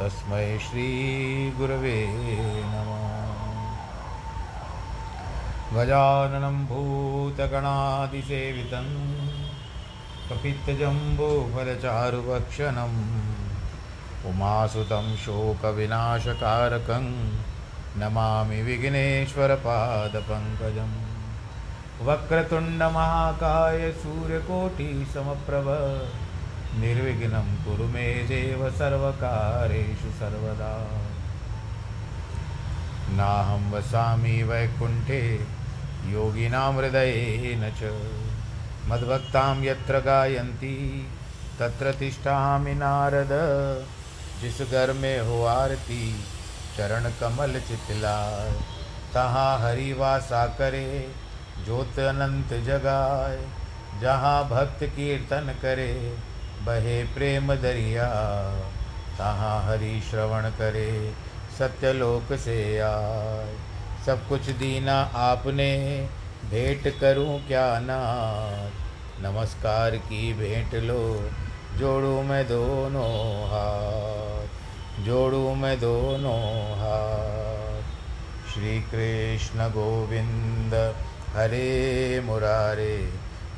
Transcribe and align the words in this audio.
तस्मै 0.00 0.58
श्रीगुरवे 0.58 1.98
नमः। 2.72 3.00
गजाननं 5.74 6.56
भूतगणादिसेवितं 6.66 8.86
कपित्तजम्बूफलचारुभक्षणम् 10.30 12.98
उमासुतं 14.30 15.06
शोकविनाशकारकं 15.16 17.06
नमामि 18.00 18.58
विघ्नेश्वरपादपङ्कजं 18.62 20.90
वक्रतुण्डमहाकाय 22.06 23.80
सूर्यकोटिसमप्रभ 23.92 25.68
निर्विघ्नं 26.78 27.64
कुरु 27.64 27.88
मे 27.88 28.14
देव 28.14 28.70
सर्वकारेषु 28.70 30.10
सर्वदा। 30.10 31.00
नाहं 33.16 33.70
वसामि 33.70 34.42
वैकुण्ठे, 34.42 35.46
योगिनां 36.06 36.76
हृदयेन 36.76 37.70
च। 37.70 37.82
मद्भक्तां 38.88 39.64
यत्र 39.64 39.98
गायन्ति, 39.98 41.08
तत्र 41.58 41.92
तिष्ठामि 41.92 42.74
नारद। 42.74 43.28
जिस 44.40 44.70
घर 44.70 44.92
में 44.92 45.20
हो 45.20 45.44
आरती 45.44 46.20
चरण 46.76 47.10
कमल 47.20 47.60
चितलाय 47.60 48.60
तहाँ 49.14 49.58
हरि 49.58 49.92
वासा 49.92 50.46
करे, 50.46 51.08
ज्योत 51.64 51.98
अनंत 51.98 52.64
जगाए 52.64 53.48
जहाँ 54.00 54.48
भक्त 54.48 54.84
कीर्तन 54.84 55.54
करे 55.62 56.18
बहे 56.60 57.04
प्रेम 57.04 57.54
दरिया, 57.54 58.04
तहाँ 59.18 59.64
हरि 59.64 60.02
श्रवण 60.10 60.42
करे, 60.42 61.12
सत्यलोक 61.58 62.36
से 62.36 62.78
आए। 62.78 63.56
सब 64.06 64.28
कुछ 64.28 64.40
दीना 64.40 65.10
आपने, 65.14 66.08
भेंट 66.50 67.00
करूँ 67.00 67.46
क्या 67.46 67.80
नाथ? 67.80 68.70
नमस्कार 69.22 69.96
की 69.96 70.32
भेंट 70.32 70.74
लो, 70.74 71.30
जोड़ू 71.76 72.22
मैं 72.22 72.48
दोनों 72.48 73.44
हाथ। 73.44 74.46
जोड़ू 75.04 75.54
मैं 75.54 75.80
दोनों 75.80 76.72
हाथ। 76.72 77.82
श्री 78.54 78.80
कृष्ण 78.80 79.58
गोविंद, 79.58 80.74
हरे 81.36 82.22
मुरारे। 82.24 83.19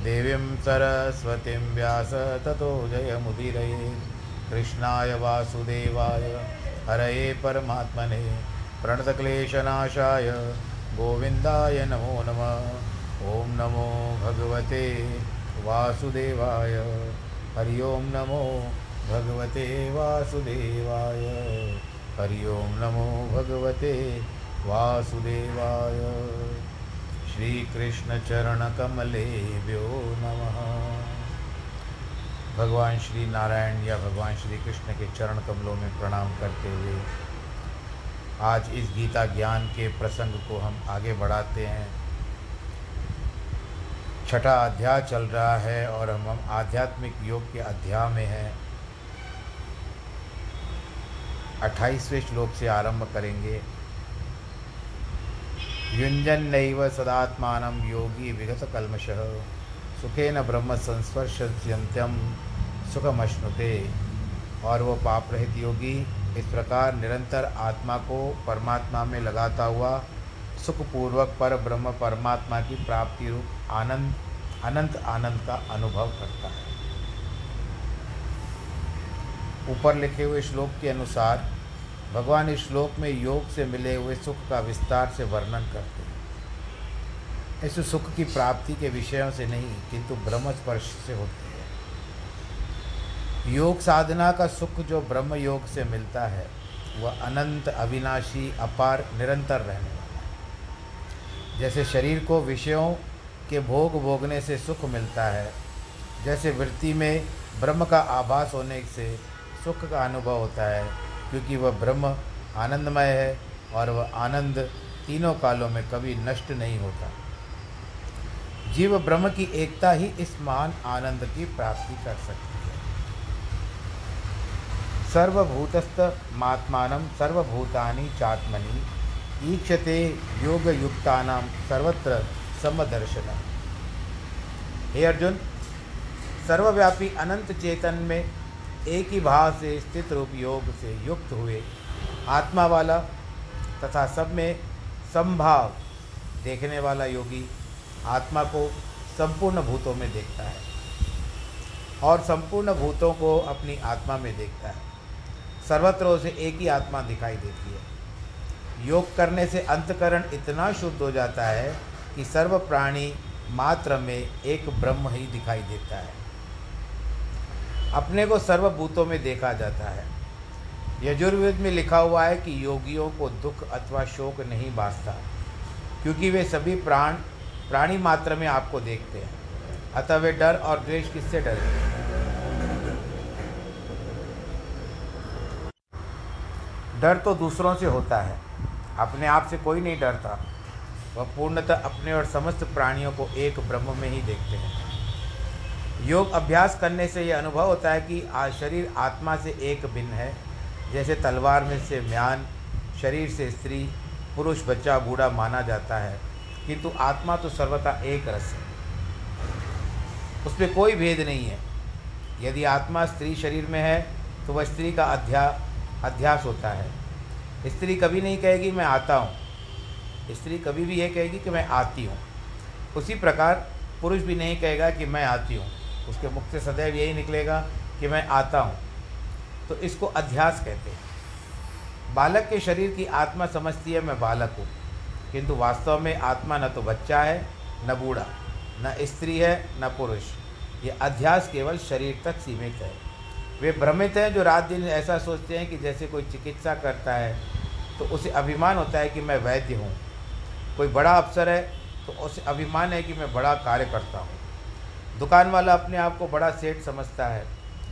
देवीं 0.00 0.56
सरस्वतीं 0.56 1.74
व्यास 1.74 2.12
ततो 2.44 2.88
जयमुदीरये। 2.88 3.96
कृष्णाय 4.50 5.14
वासुदेवाय, 5.14 6.46
हरये 6.88 7.32
परमात्मने। 7.32 8.38
प्रणतक्लेशनाशाय, 8.82 10.30
गोविन्दाय 10.96 11.86
नमो 11.86 12.22
नमः। 12.22 12.70
ॐ 13.32 13.46
नमो 13.46 14.16
भगवते 14.24 15.10
वासुदेवाय। 15.64 16.72
हरि 17.56 17.80
ओं 17.80 18.00
नमो 18.00 18.72
भगवते 19.10 19.90
वासुदेवाय। 19.90 21.24
हरि 22.18 22.46
ओं 22.46 22.68
नमो 22.68 23.28
भगवते 23.32 24.20
वासुदेवाय। 24.66 26.00
श्रीकृष्णचरणकमलेभ्यो 27.40 30.16
नमः। 30.16 30.54
भगवान 32.58 32.98
श्री 32.98 33.26
नारायण 33.26 33.84
या 33.84 33.98
भगवान 33.98 34.36
श्री 34.36 34.58
कृष्ण 34.58 34.92
के 34.92 35.18
चरण 35.18 35.38
कमलों 35.38 35.74
में 35.74 36.00
प्रणाम 36.00 36.40
करते 36.40 36.68
हुए 36.68 37.02
आज 38.40 38.62
इस 38.74 38.90
गीता 38.90 39.26
ज्ञान 39.26 39.66
के 39.66 39.88
प्रसंग 39.88 40.32
को 40.32 40.58
हम 40.58 40.82
आगे 40.88 41.12
बढ़ाते 41.12 41.66
हैं। 41.66 41.88
छठा 44.30 44.66
अध्याय 44.66 45.02
चल 45.02 45.22
रहा 45.22 45.56
है 45.56 45.88
और 45.88 46.10
हम 46.10 46.28
हम 46.28 46.40
आध्यात्मिक 46.50 47.14
योग 47.22 47.52
के 47.52 47.58
अध्याय 47.58 48.08
में 48.08 48.26
हैं। 48.26 48.58
अट्ठाईसवें 51.62 52.20
श्लोक 52.20 52.54
से 52.54 52.66
आरंभ 52.66 53.08
करेंगे। 53.14 53.79
नैव 55.94 56.88
सदात्मान 56.88 57.62
योगी 57.90 58.32
विगत 58.32 58.68
कलमश 58.72 59.06
सुखेन 60.02 60.42
ब्रह्म 60.42 60.76
संस्पर्शयंत्यम 60.76 62.16
सुखमश्नुते। 62.94 63.90
और 64.64 64.82
वो 64.82 64.94
पाप 64.94 65.28
रहित 65.32 65.56
योगी, 65.56 66.06
इस 66.38 66.46
प्रकार 66.46 66.94
निरंतर 66.94 67.44
आत्मा 67.44 67.96
को 67.96 68.44
परमात्मा 68.46 69.04
में 69.04 69.20
लगाता 69.20 69.64
हुआ, 69.64 70.04
सुखपूर्वक 70.66 71.36
पर 71.40 71.56
ब्रह्म 71.56 71.90
परमात्मा 71.90 72.60
की 72.60 72.74
प्राप्ति 72.84 73.28
रूप 73.28 73.44
आनंद, 73.70 74.14
अनंत 74.64 74.96
आनंद 74.96 75.40
का 75.46 75.54
अनुभव 75.70 76.06
करता 76.06 76.48
है। 76.48 76.68
ऊपर 79.70 79.94
लिखे 79.94 80.22
हुए 80.22 80.42
श्लोक 80.42 80.70
के 80.80 80.88
अनुसार 80.88 81.59
भगवान 82.14 82.48
इस 82.48 82.68
श्लोक 82.68 82.90
में 82.98 83.22
योग 83.22 83.48
से 83.48 83.64
मिले 83.64 83.94
हुए 83.94 84.14
सुख 84.14 84.36
का 84.50 84.60
विस्तार 84.60 85.12
से 85.16 85.24
वर्णन 85.24 85.60
करते 85.72 85.78
हैं। 85.78 86.20
इस 87.62 87.90
सुख 87.90 88.14
की 88.14 88.24
प्राप्ति 88.24 88.74
के 88.74 88.88
विषयों 88.88 89.30
से 89.30 89.46
नहीं, 89.46 89.74
किंतु 89.90 90.14
ब्रह्म 90.14 90.52
स्पर्श 90.52 90.96
से 91.06 91.12
होती 91.12 91.44
है। 91.44 91.50
योग 93.54 93.80
साधना 93.80 94.32
का 94.32 94.46
सुख 94.46 94.80
जो 94.80 95.00
ब्रह्म 95.00 95.34
योग 95.34 95.66
से 95.66 95.84
मिलता 95.84 96.26
है, 96.26 96.46
वह 97.00 97.10
अनंत 97.10 97.68
अविनाशी, 97.68 98.54
अपार, 98.60 99.04
निरंतर 99.18 99.60
रहने 99.60 99.72
वाला 99.72 100.18
है। 100.18 101.60
जैसे 101.60 101.84
शरीर 101.84 102.24
को 102.24 102.40
विषयों 102.40 102.94
के 103.50 103.60
भोग 103.60 104.02
भोगने 104.02 104.40
से 104.40 104.58
सुख 104.58 104.84
मिलता 104.84 105.24
है, 105.24 105.52
जैसे 106.24 106.50
वृत्ति 106.50 106.92
में 106.92 107.26
ब्रह्म 107.60 107.84
का 107.84 107.98
आभास 107.98 108.54
होने 108.54 108.82
से 108.96 109.18
सुख 109.64 109.90
का 109.90 110.04
अनुभव 110.04 110.36
होता 110.36 110.62
है 110.62 111.09
क्योंकि 111.30 111.56
वह 111.56 111.70
ब्रह्म 111.80 112.14
आनंदमय 112.56 113.12
है 113.12 113.38
और 113.74 113.90
वह 113.90 114.16
आनंद 114.16 114.58
तीनों 115.06 115.34
कालों 115.34 115.68
में 115.68 115.82
कभी 115.90 116.14
नष्ट 116.14 116.50
नहीं 116.52 116.78
होता। 116.78 117.10
जीव 118.72 118.98
ब्रह्म 118.98 119.28
की 119.28 119.44
एकता 119.54 119.90
ही 119.92 120.06
इस 120.20 120.36
महान 120.40 120.72
आनंद 120.86 121.24
की 121.26 121.44
प्राप्ति 121.56 121.94
कर 122.04 122.16
सकती 122.26 122.58
है। 122.58 122.78
सर्वभूतस्थ 125.12 126.00
मात्मान 126.34 127.06
सर्वभूतानि 127.18 128.08
चात्मनि 128.18 128.82
ईक्षते 129.44 129.96
योग 130.42 130.66
युक्तानाम 130.82 131.46
सर्वत्र 131.68 132.18
समदर्शन 132.62 133.30
हे 134.94 135.04
अर्जुन, 135.04 135.34
सर्वव्यापी 136.48 137.08
अनंत 137.16 137.52
चेतन 137.52 137.94
में 138.02 138.22
एक 138.88 139.08
ही 139.08 139.20
भाव 139.20 139.52
से, 139.52 139.78
स्थित 139.80 140.12
रूप 140.12 140.28
योग 140.34 140.70
से 140.74 140.96
युक्त 141.06 141.32
हुए। 141.32 141.62
आत्मा 142.28 142.66
वाला 142.66 142.98
तथा 143.84 144.06
सब 144.06 144.34
में 144.34 144.60
संभाव 145.14 145.72
देखने 146.44 146.78
वाला 146.80 147.04
योगी 147.04 147.44
आत्मा 148.06 148.42
को 148.44 148.66
संपूर्ण 149.18 149.62
भूतों 149.62 149.94
में 149.94 150.12
देखता 150.12 150.44
है 150.44 150.60
और 152.02 152.20
संपूर्ण 152.20 152.74
भूतों 152.74 153.12
को 153.12 153.38
अपनी 153.38 153.76
आत्मा 153.76 154.16
में 154.16 154.36
देखता 154.36 154.68
है। 154.68 154.88
सर्वत्र 155.68 156.06
उसे 156.06 156.28
एक 156.38 156.58
ही 156.58 156.68
आत्मा 156.68 157.00
दिखाई 157.02 157.36
देती 157.36 157.72
है। 157.72 158.88
योग 158.88 159.16
करने 159.16 159.46
से 159.46 159.60
अंतकरण 159.60 160.24
इतना 160.34 160.72
शुद्ध 160.72 161.00
हो 161.02 161.10
जाता 161.10 161.46
है 161.46 161.74
कि 162.16 162.24
सर्व 162.24 162.58
प्राणी 162.58 163.12
मात्र 163.50 163.96
में 163.96 164.42
एक 164.44 164.68
ब्रह्म 164.70 165.08
ही 165.08 165.26
दिखाई 165.26 165.62
देता 165.62 165.98
है। 165.98 166.19
अपने 167.94 168.26
को 168.26 168.38
सर्वभूतों 168.38 169.04
में 169.06 169.22
देखा 169.22 169.52
जाता 169.52 169.90
है। 169.90 170.04
यजुर्वेद 171.02 171.56
में 171.56 171.70
लिखा 171.70 171.98
हुआ 171.98 172.24
है 172.24 172.36
कि 172.36 172.64
योगियों 172.64 173.08
को 173.10 173.28
दुख 173.42 173.62
अथवा 173.70 174.04
शोक 174.04 174.40
नहीं 174.40 174.74
बासता, 174.76 175.12
क्योंकि 176.02 176.30
वे 176.30 176.44
सभी 176.44 176.74
प्राण, 176.76 177.12
प्राणी 177.70 177.98
मात्र 177.98 178.34
में 178.34 178.46
आपको 178.46 178.80
देखते 178.80 179.18
हैं। 179.18 179.30
अतः 179.92 180.16
वे 180.16 180.32
डर 180.32 180.56
और 180.56 180.78
द्वेष 180.78 181.12
किससे 181.12 181.40
डरते 181.40 181.66
हैं? 181.66 181.88
डर 187.00 187.16
तो 187.16 187.34
दूसरों 187.34 187.74
से 187.74 187.86
होता 187.86 188.20
है। 188.22 188.38
अपने 188.98 189.26
आप 189.26 189.46
से 189.50 189.56
कोई 189.56 189.80
नहीं 189.80 190.00
डरता। 190.00 190.38
वह 191.16 191.24
पूर्णतः 191.36 191.74
अपने 191.74 192.12
और 192.12 192.24
समस्त 192.24 192.64
प्राणियों 192.64 193.12
को 193.12 193.28
एक 193.36 193.60
ब्रह्म 193.60 193.96
में 193.96 194.08
ही 194.08 194.22
देखते 194.22 194.56
हैं। 194.56 194.89
योग 196.00 196.30
अभ्यास 196.32 196.78
करने 196.80 197.06
से 197.08 197.22
यह 197.22 197.38
अनुभव 197.38 197.66
होता 197.66 197.92
है 197.92 198.00
कि 198.00 198.22
आ, 198.34 198.48
शरीर 198.50 198.92
आत्मा 198.96 199.36
से 199.36 199.50
एक 199.62 199.84
भिन्न 199.86 200.12
है। 200.12 200.32
जैसे 200.92 201.14
तलवार 201.14 201.64
में 201.64 201.78
से 201.86 202.00
म्यान 202.00 202.46
शरीर 203.02 203.30
से 203.30 203.50
स्त्री 203.50 203.78
पुरुष 204.36 204.62
बच्चा 204.66 204.98
बूढ़ा 204.98 205.28
माना 205.30 205.60
जाता 205.62 205.98
है 205.98 206.18
किंतु 206.66 206.92
आत्मा 206.98 207.36
तो 207.36 207.48
सर्वथा 207.48 207.90
एक 208.04 208.28
रस 208.28 208.52
है। 208.52 208.68
उसमें 210.46 210.72
कोई 210.74 210.94
भेद 210.94 211.20
नहीं 211.20 211.44
है। 211.44 211.58
यदि 212.42 212.64
आत्मा 212.64 213.04
स्त्री 213.06 213.34
शरीर 213.34 213.66
में 213.66 213.80
है 213.80 214.00
तो 214.46 214.52
वह 214.52 214.64
स्त्री 214.64 214.92
का 214.92 215.04
अध्या 215.04 215.42
अध्यास 216.04 216.44
होता 216.44 216.68
है। 216.68 216.88
स्त्री 217.70 217.96
कभी 217.96 218.20
नहीं 218.20 218.38
कहेगी 218.38 218.70
मैं 218.70 218.84
आता 218.84 219.16
हूँ। 219.16 220.34
स्त्री 220.34 220.58
कभी 220.58 220.84
भी 220.84 221.00
यह 221.00 221.12
कहेगी 221.14 221.38
कि 221.38 221.50
मैं 221.50 221.66
आती 221.68 222.04
हूँ। 222.04 222.16
उसी 222.96 223.14
प्रकार 223.14 223.54
पुरुष 224.00 224.22
भी 224.22 224.34
नहीं 224.34 224.60
कहेगा 224.60 224.90
कि 224.90 225.06
मैं 225.06 225.24
आती 225.24 225.54
हूँ। 225.54 225.66
उसके 226.10 226.28
मुख 226.28 226.50
से 226.52 226.60
सदैव 226.60 226.94
यही 226.96 227.14
निकलेगा 227.14 227.60
कि 228.00 228.08
मैं 228.08 228.26
आता 228.28 228.60
हूँ। 228.60 228.78
तो 229.68 229.76
इसको 229.78 230.06
अध्यास 230.06 230.64
कहते 230.64 230.90
हैं। 230.90 232.14
बालक 232.14 232.48
के 232.50 232.60
शरीर 232.60 232.90
की 232.90 233.04
आत्मा 233.06 233.46
समझती 233.48 233.92
है, 233.92 234.00
मैं 234.00 234.18
बालक 234.20 234.56
हूँ। 234.58 234.66
किंतु 235.32 235.54
वास्तव 235.56 235.98
में 235.98 236.14
आत्मा 236.16 236.58
न 236.58 236.68
तो 236.68 236.82
बच्चा 236.82 237.22
है, 237.22 237.46
न 237.88 237.94
बूढ़ा, 237.94 238.24
न 238.80 238.94
स्त्री 239.06 239.38
है, 239.38 239.54
न 239.80 239.88
पुरुष। 239.98 240.22
ये 240.84 240.96
अध्यास 241.02 241.48
केवल 241.52 241.78
शरीर 241.78 242.20
तक 242.24 242.40
सीमित 242.40 242.82
है। 242.82 242.92
वे 243.60 243.72
भ्रमित 243.72 244.16
हैं 244.16 244.32
जो 244.34 244.42
रात 244.42 244.64
दिन 244.64 244.84
ऐसा 244.90 245.18
सोचते 245.18 245.58
हैं 245.58 245.68
कि 245.70 245.78
जैसे 245.78 246.06
कोई 246.06 246.22
चिकित्सा 246.22 246.74
करता 246.74 247.14
है 247.14 247.34
तो 247.98 248.04
उसे 248.06 248.30
अभिमान 248.32 248.76
होता 248.76 248.98
है 248.98 249.08
कि 249.08 249.20
मैं 249.20 249.36
वैद्य 249.38 249.74
हूँ। 249.74 249.92
कोई 250.76 250.88
बड़ा 250.88 251.12
अफसर 251.12 251.48
है 251.48 251.60
तो 252.06 252.12
उसे 252.24 252.42
अभिमान 252.48 252.92
है 252.92 253.02
कि 253.02 253.12
मैं 253.12 253.32
बड़ा 253.34 253.54
कार्य 253.54 253.84
करता 253.84 254.18
हूँ। 254.18 254.38
दुकान 255.20 255.50
वाला 255.50 255.72
अपने 255.72 255.96
आप 255.96 256.16
को 256.18 256.26
बड़ा 256.28 256.50
सेठ 256.50 256.82
समझता 256.82 257.26
है। 257.26 257.44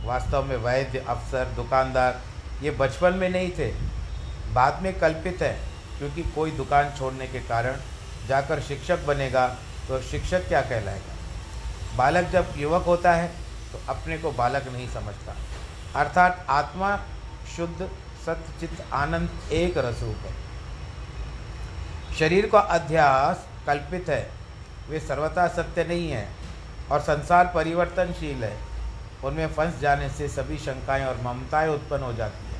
वास्तव 0.05 0.43
में 0.43 0.55
वैद्य, 0.55 0.99
अफसर, 0.99 1.45
दुकानदार, 1.55 2.21
ये 2.61 2.71
बचपन 2.71 3.13
में 3.13 3.29
नहीं 3.29 3.51
थे। 3.51 3.71
बाद 4.53 4.81
में 4.83 4.99
कल्पित 4.99 5.41
है, 5.41 5.53
क्योंकि 5.97 6.23
कोई 6.35 6.51
दुकान 6.51 6.93
छोड़ने 6.97 7.27
के 7.27 7.39
कारण 7.39 7.77
जाकर 8.27 8.59
शिक्षक 8.61 9.05
बनेगा 9.05 9.47
तो 9.87 10.01
शिक्षक 10.01 10.47
क्या 10.47 10.61
कहलाएगा? 10.61 11.13
बालक 11.97 12.29
जब 12.29 12.53
युवक 12.57 12.83
होता 12.83 13.13
है 13.13 13.27
तो 13.71 13.79
अपने 13.89 14.17
को 14.17 14.31
बालक 14.31 14.67
नहीं 14.67 14.89
समझता। 14.89 15.35
अर्थात 15.95 16.45
आत्मा 16.49 16.95
शुद्ध 17.55 17.89
सत्यचित 18.25 18.81
आनंद 18.93 19.51
एक 19.51 19.77
रसरूप 19.77 20.25
है। 20.25 20.33
शरीर 22.19 22.49
का 22.49 22.59
अध्यास 22.59 23.47
कल्पित 23.67 24.09
है। 24.09 24.29
वे 24.89 24.99
सर्वथा 24.99 25.47
सत्य 25.47 25.83
नहीं 25.83 26.11
है। 26.11 26.27
और 26.91 26.99
संसार 26.99 27.51
परिवर्तनशील 27.55 28.43
है। 28.43 28.57
उनमें 29.23 29.47
फंस 29.47 29.79
जाने 29.79 30.09
से 30.09 30.27
सभी 30.27 30.57
शंकाएँ 30.57 31.05
और 31.05 31.17
ममताएँ 31.23 31.69
उत्पन्न 31.69 32.03
हो 32.03 32.13
जाती 32.13 32.43
हैं। 32.43 32.59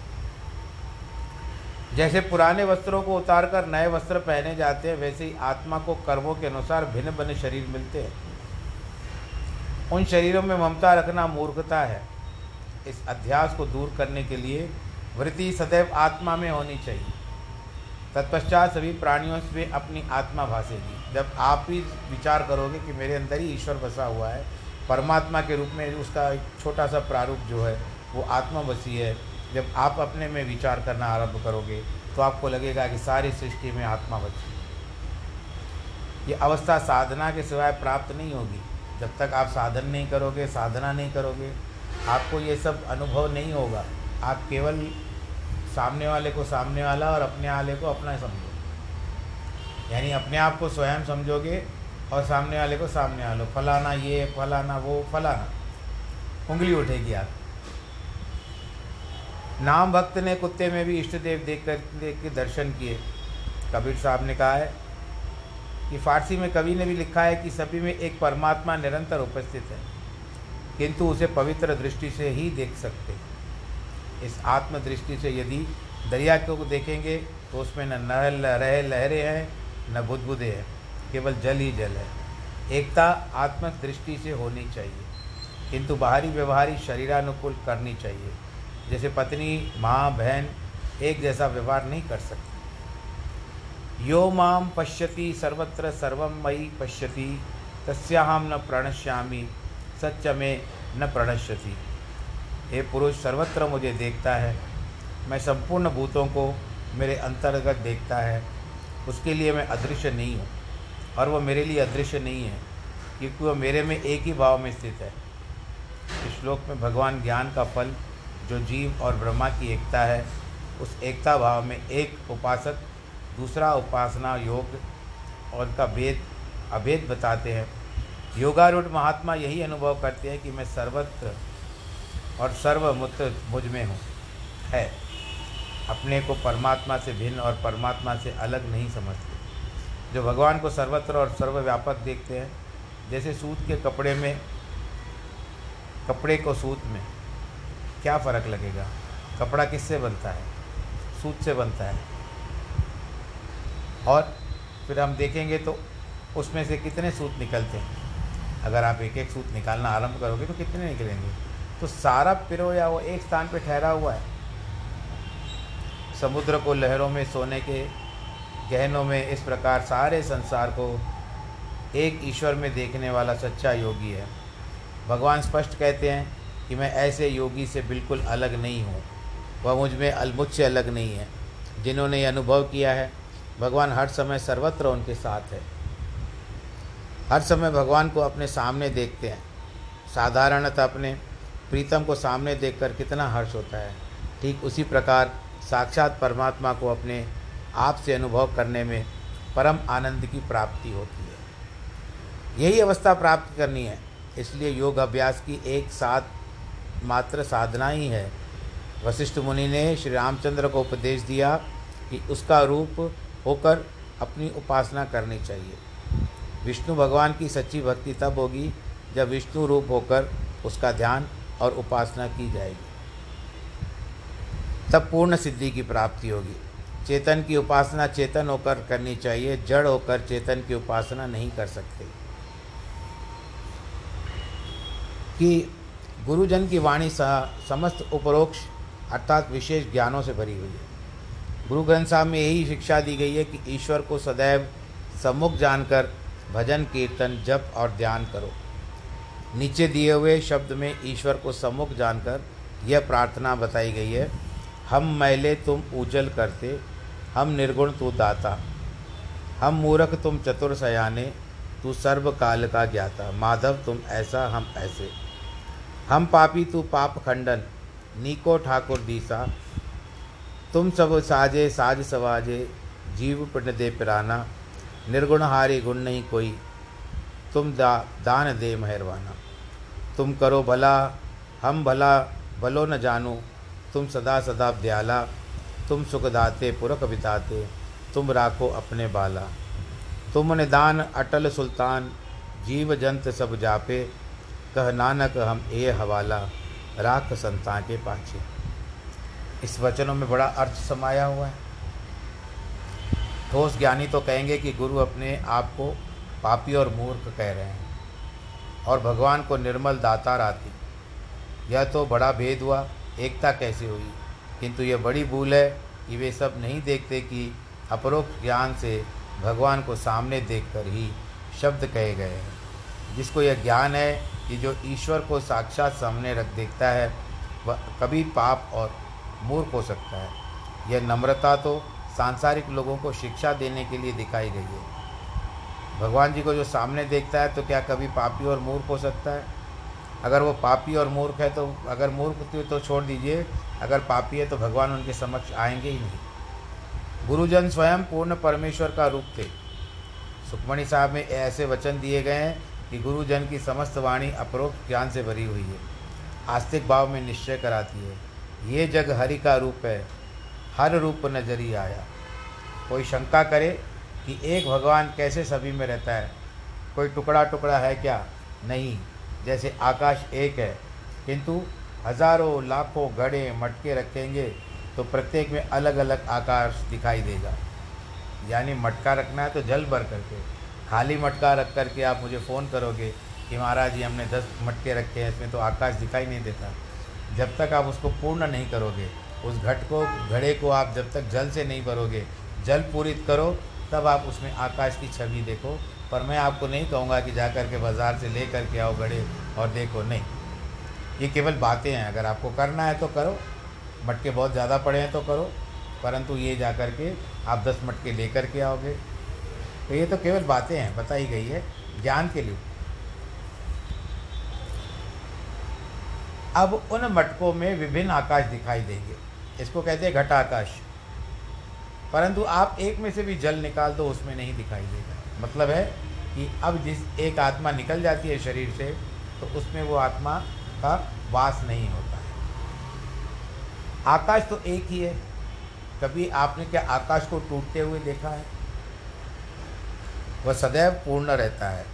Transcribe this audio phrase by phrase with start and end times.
[1.96, 6.36] जैसे पुराने वस्त्रों को उतारकर नए वस्त्र पहने जाते हैं, वैसे ही आत्मा को कर्मों
[6.36, 8.14] के अनुसार भिन्न भिन्न शरीर मिलते हैं।
[9.92, 12.02] उन शरीरों में ममता रखना मूर्खता है।
[12.88, 14.70] इस अध्यास को दूर करने के लिए
[15.18, 17.06] वृत्ति सदैव आत्मा में होनी चाहिए।
[18.16, 21.80] तत्पश्चात सभी प्राणियों से अपनी आत्मा भासेगी। जब आप ही
[22.10, 24.44] विचार करोगे कि मेरे अंदर ही ईश्वर बसा हुआ है,
[24.90, 27.78] परमात्मा के रूप में उसका एक छोटा सा प्रारूप जो है,
[28.14, 29.16] वो आत्मा बसी है,
[29.54, 31.82] जब आप अपने में विचार करना आरंभ करोगे
[32.16, 34.58] तो आपको लगेगा कि सारी सृष्टि में आत्मा बची
[36.28, 38.62] ये अवस्था साधना के सिवाय प्राप्त नहीं होगी।
[39.00, 41.52] जब तक आप साधन नहीं करोगे, साधना नहीं करोगे,
[42.10, 43.84] आपको ये सब अनुभव नहीं होगा।
[44.24, 44.82] आप केवल
[45.76, 48.49] सामने वाले को सामने वाला और अपने वाले को अपना समझो।
[49.92, 51.64] यानी अपने आप को स्वयं समझोगे
[52.14, 57.28] और सामने वाले को सामने वाले फलाना ये, फलाना वो, फलाना। उंगली उठेगी आप।
[59.62, 63.00] नाम भक्त ने कुत्ते में भी इष्ट देव देख कर, देख के दर्शन किए।
[63.74, 64.74] कबीर साहब ने कहा है
[65.92, 69.64] कि फारसी में कवि ने भी लिखा है कि सभी में एक परमात्मा निरंतर उपस्थित
[69.64, 69.78] है,
[70.78, 73.14] किंतु उसे पवित्र दृष्टि से ही देख सकते।
[74.26, 75.66] इस आत्मदृष्टि से यदि
[76.12, 77.18] दरिया को देखेंगे
[77.52, 79.48] तो उसमें न नहल रहे लहरें हैं
[79.90, 80.66] न बुदबुदे है,
[81.12, 82.06] केवल जल ही जल है।
[82.72, 83.06] एकता
[83.36, 85.04] आत्म दृष्टि से होनी चाहिए,
[85.72, 88.32] किंतु बाहरी व्यवहारी शरीरानुकूल करनी चाहिए।
[88.90, 90.48] जैसे पत्नी, माँ, बहन
[91.02, 97.40] एक जैसा व्यवहार नहीं कर सकती। यो माम पश्यति, सर्वत्र सर्वम मई पश्यति
[97.88, 99.48] तस्याहम न प्रणश्यामी
[100.02, 100.62] सच में
[100.98, 101.76] न प्रणश्यति।
[102.70, 104.56] हे पुरुष, सर्वत्र मुझे देखता है,
[105.30, 106.54] मैं संपूर्ण भूतों को
[106.96, 108.42] मेरे अंतर्गत देखता है।
[109.10, 110.48] उसके लिए मैं अदृश्य नहीं हूँ।
[111.18, 112.58] और वह मेरे लिए अदृश्य नहीं है,
[113.20, 115.14] क्योंकि वह मेरे में एक ही भाव में स्थित है।
[116.28, 117.94] इस श्लोक में भगवान ज्ञान का फल,
[118.50, 120.26] जो जीव और ब्रह्मा की एकता है,
[120.82, 122.74] उस एकता भाव में एक उपासक,
[123.38, 124.80] दूसरा उपासना योग
[125.54, 126.22] और उनका भेद
[126.72, 127.68] अभेद बताते हैं।
[128.38, 131.36] योगारूढ़ महात्मा यही अनुभव करते हैं कि मैं सर्वत्र
[132.40, 133.98] और सर्वमुक्त मुझमें हूँ।
[134.70, 135.09] है।
[135.90, 139.40] अपने को परमात्मा से भिन्न और परमात्मा से अलग नहीं समझते।
[140.14, 142.52] जो भगवान को सर्वत्र और सर्वव्यापक देखते हैं,
[143.12, 144.42] जैसे सूत के कपड़े में,
[146.08, 147.02] कपड़े को सूत में,
[148.02, 148.88] क्या फ़र्क लगेगा?
[149.40, 150.44] कपड़ा किससे बनता है?
[151.22, 152.00] सूत से बनता है।
[154.08, 154.38] और
[154.88, 155.80] फिर हम देखेंगे तो
[156.38, 157.98] उसमें से कितने सूत निकलते हैं?
[158.64, 161.30] अगर आप एक एक सूत निकालना आरंभ करोगे तो कितने निकलेंगे?
[161.82, 164.39] तो सारा पिरोया वो एक स्थान पे ठहरा हुआ है।
[166.22, 167.86] समुद्र को लहरों में, सोने के
[168.72, 171.00] गहनों में, इस प्रकार सारे संसार को
[171.96, 174.28] एक ईश्वर में देखने वाला सच्चा योगी है।
[175.08, 179.04] भगवान स्पष्ट कहते हैं कि मैं ऐसे योगी से बिल्कुल अलग नहीं हूँ।
[179.64, 181.28] वह मुझमें मुझसे अलग नहीं है।
[181.84, 183.12] जिन्होंने ये अनुभव किया है,
[183.60, 185.62] भगवान हर समय सर्वत्र उनके साथ है।
[187.30, 189.44] हर समय भगवान को अपने सामने देखते हैं।
[190.16, 191.14] साधारणतः अपने
[191.70, 193.94] प्रीतम को सामने देखकर कितना हर्ष होता है।
[194.42, 195.32] ठीक उसी प्रकार
[195.70, 197.26] साक्षात परमात्मा को अपने
[197.76, 199.06] आप से अनुभव करने में
[199.56, 201.38] परम आनंद की प्राप्ति होती है।
[202.64, 203.98] यही अवस्था प्राप्त करनी है।
[204.38, 208.32] इसलिए योग अभ्यास की एक साथ मात्र साधना ही है।
[209.06, 211.56] वशिष्ठ मुनि ने श्री रामचंद्र को उपदेश दिया
[212.10, 213.14] कि उसका रूप
[213.46, 213.86] होकर
[214.22, 215.78] अपनी उपासना करनी चाहिए।
[216.66, 218.74] विष्णु भगवान की सच्ची भक्ति तब होगी
[219.16, 220.32] जब विष्णु रूप होकर
[220.66, 221.28] उसका ध्यान
[221.62, 222.89] और उपासना की जाएगी।
[224.94, 226.56] तब पूर्ण सिद्धि की प्राप्ति होगी।
[227.08, 232.06] चेतन की उपासना चेतन होकर करनी चाहिए, जड़ होकर चेतन की उपासना नहीं कर सकते।
[235.40, 235.76] कि
[236.26, 238.58] गुरुजन की वाणी सह समस्त उपरोक्ष,
[239.12, 240.90] अर्थात विशेष ज्ञानों से भरी हुई है।
[241.70, 244.70] गुरु ग्रंथ साहब में यही शिक्षा दी गई है कि ईश्वर को सदैव
[245.24, 246.14] सम्मुख जानकर
[246.54, 248.52] भजन, कीर्तन, जप और ध्यान करो।
[249.56, 252.42] नीचे दिए हुए शब्द में ईश्वर को सम्मुख जानकर
[252.86, 254.49] यह प्रार्थना बताई गई है
[254.90, 256.80] हम मैले तुम उजल करते,
[257.34, 258.60] हम निर्गुण तू दाता।
[259.60, 261.34] हम मूर्ख तुम चतुर सयाने,
[261.84, 265.10] तू सर्व काल का ज्ञाता। माधव तुम ऐसा, हम ऐसे।
[266.10, 267.62] हम पापी तू पाप खंडन,
[268.18, 269.50] नीको ठाकुर दीसा।
[270.74, 272.70] तुम सब साजे, साज सवाजे,
[273.16, 274.46] जीव पिंड दे पिराना।
[275.10, 276.58] निर्गुण हारे गुण नहीं कोई,
[277.54, 279.32] तुम दा, दान दे मेहरबाना।
[280.18, 281.12] तुम करो भला,
[281.62, 282.20] हम भला,
[282.62, 283.42] भलो न जानो।
[283.94, 285.22] तुम सदा सदा दयाला,
[285.90, 287.68] तुम सुखदाते पुरख बिताते
[288.14, 289.42] तुम राखो अपने बाला।
[290.34, 292.12] तुम निदान अटल सुल्तान,
[292.66, 294.04] जीव जंत सब जापे,
[294.76, 296.38] कह नानक हम ए हवाला,
[297.00, 298.42] राख संता के पाछे।
[299.64, 301.68] इस वचनों में बड़ा अर्थ समाया हुआ है।
[303.52, 305.88] ठोस ज्ञानी तो कहेंगे कि गुरु अपने आप को
[306.44, 307.88] पापी और मूर्ख कह रहे हैं,
[308.88, 312.82] और भगवान को निर्मल दाता आती यह तो बड़ा भेद हुआ
[313.20, 314.14] एकता कैसे हुई?
[314.60, 315.70] किंतु यह बड़ी भूल है
[316.10, 317.56] कि वे सब नहीं देखते कि
[317.92, 319.06] अपरोक्ष ज्ञान से
[319.44, 321.12] भगवान को सामने देखकर ही
[321.62, 322.60] शब्द कहे गए हैं।
[323.16, 327.14] जिसको यह ज्ञान है कि जो ईश्वर को साक्षात सामने रख देखता है,
[327.66, 328.96] वह कभी पाप और
[329.44, 330.30] मूर्ख हो सकता है।
[330.92, 331.84] यह नम्रता तो
[332.18, 335.00] सांसारिक लोगों को शिक्षा देने के लिए दिखाई गई है।
[336.00, 339.32] भगवान जी को जो सामने देखता है तो क्या कभी पापी और मूर्ख हो सकता
[339.32, 339.59] है?
[340.24, 343.46] अगर वो पापी और मूर्ख है तो अगर मूर्ख तो छोड़ दीजिए।
[343.82, 349.08] अगर पापी है तो भगवान उनके समक्ष आएँगे ही नहीं। गुरुजन स्वयं पूर्ण परमेश्वर का
[349.08, 349.44] रूप थे।
[350.52, 355.12] सुखमणि साहब में ऐसे वचन दिए गए हैं कि गुरुजन की समस्त वाणी अपरोक्ष ज्ञान
[355.12, 355.76] से भरी हुई है।
[356.48, 358.18] आस्तिक भाव में निश्चय कराती है।
[358.72, 360.08] ये जग हरि का रूप है।
[360.78, 362.06] हर रूप नजरी आया।
[362.90, 363.84] कोई शंका करे
[364.26, 366.32] कि एक भगवान कैसे सभी में रहता है?
[366.96, 368.26] कोई टुकड़ा टुकड़ा है क्या?
[368.66, 369.00] नहीं।
[369.46, 370.74] जैसे आकाश एक है,
[371.26, 371.62] किंतु
[372.06, 374.44] हज़ारों लाखों घड़े मटके रखेंगे
[374.98, 377.54] तो प्रत्येक में अलग अलग आकाश दिखाई देगा।
[378.50, 380.40] यानी मटका रखना है तो जल भर करके,
[380.90, 383.10] खाली मटका रख करके आप मुझे फ़ोन करोगे
[383.50, 386.72] कि महाराज जी, हमने दस मटके रखे हैं, इसमें तो आकाश दिखाई नहीं देता।
[387.38, 389.08] जब तक आप उसको पूर्ण नहीं करोगे,
[389.46, 392.24] उस घट को, घड़े को आप जब तक जल से नहीं भरोगे,
[392.66, 393.52] जल पूरित करो,
[393.92, 395.78] तब आप उसमें आकाश की छवि देखो
[396.12, 399.24] पर मैं आपको नहीं कहूँगा कि जा कर के बाज़ार से ले करके आओ घड़े
[399.58, 400.22] और देखो, नहीं।
[401.22, 403.38] ये केवल बातें हैं, अगर आपको करना है तो करो,
[404.06, 405.44] मटके बहुत ज़्यादा पड़े हैं तो करो,
[406.04, 407.12] परंतु ये जा कर के
[407.48, 408.94] आप दस मटके ले कर के आओगे।
[409.88, 411.64] तो ये तो केवल बातें हैं, बताई गई है,
[412.02, 412.58] ज्ञान के लिए।
[416.56, 419.16] अब उन मटकों में विभिन्न आकाश दिखाई देंगे।
[419.64, 420.80] इसको कहते हैं घटा आकाश
[422.14, 425.86] परंतु आप एक में से भी जल निकाल दो, उसमें नहीं दिखाई देगा। मतलब है
[426.36, 428.98] कि अब जिस एक आत्मा निकल जाती है शरीर से
[429.40, 430.40] तो उसमें वो आत्मा
[430.82, 432.20] का वास नहीं होता है।
[434.06, 435.14] आकाश तो एक ही है।
[436.04, 438.46] कभी आपने क्या आकाश को टूटते हुए देखा है?
[440.46, 441.86] वह सदैव पूर्ण रहता है।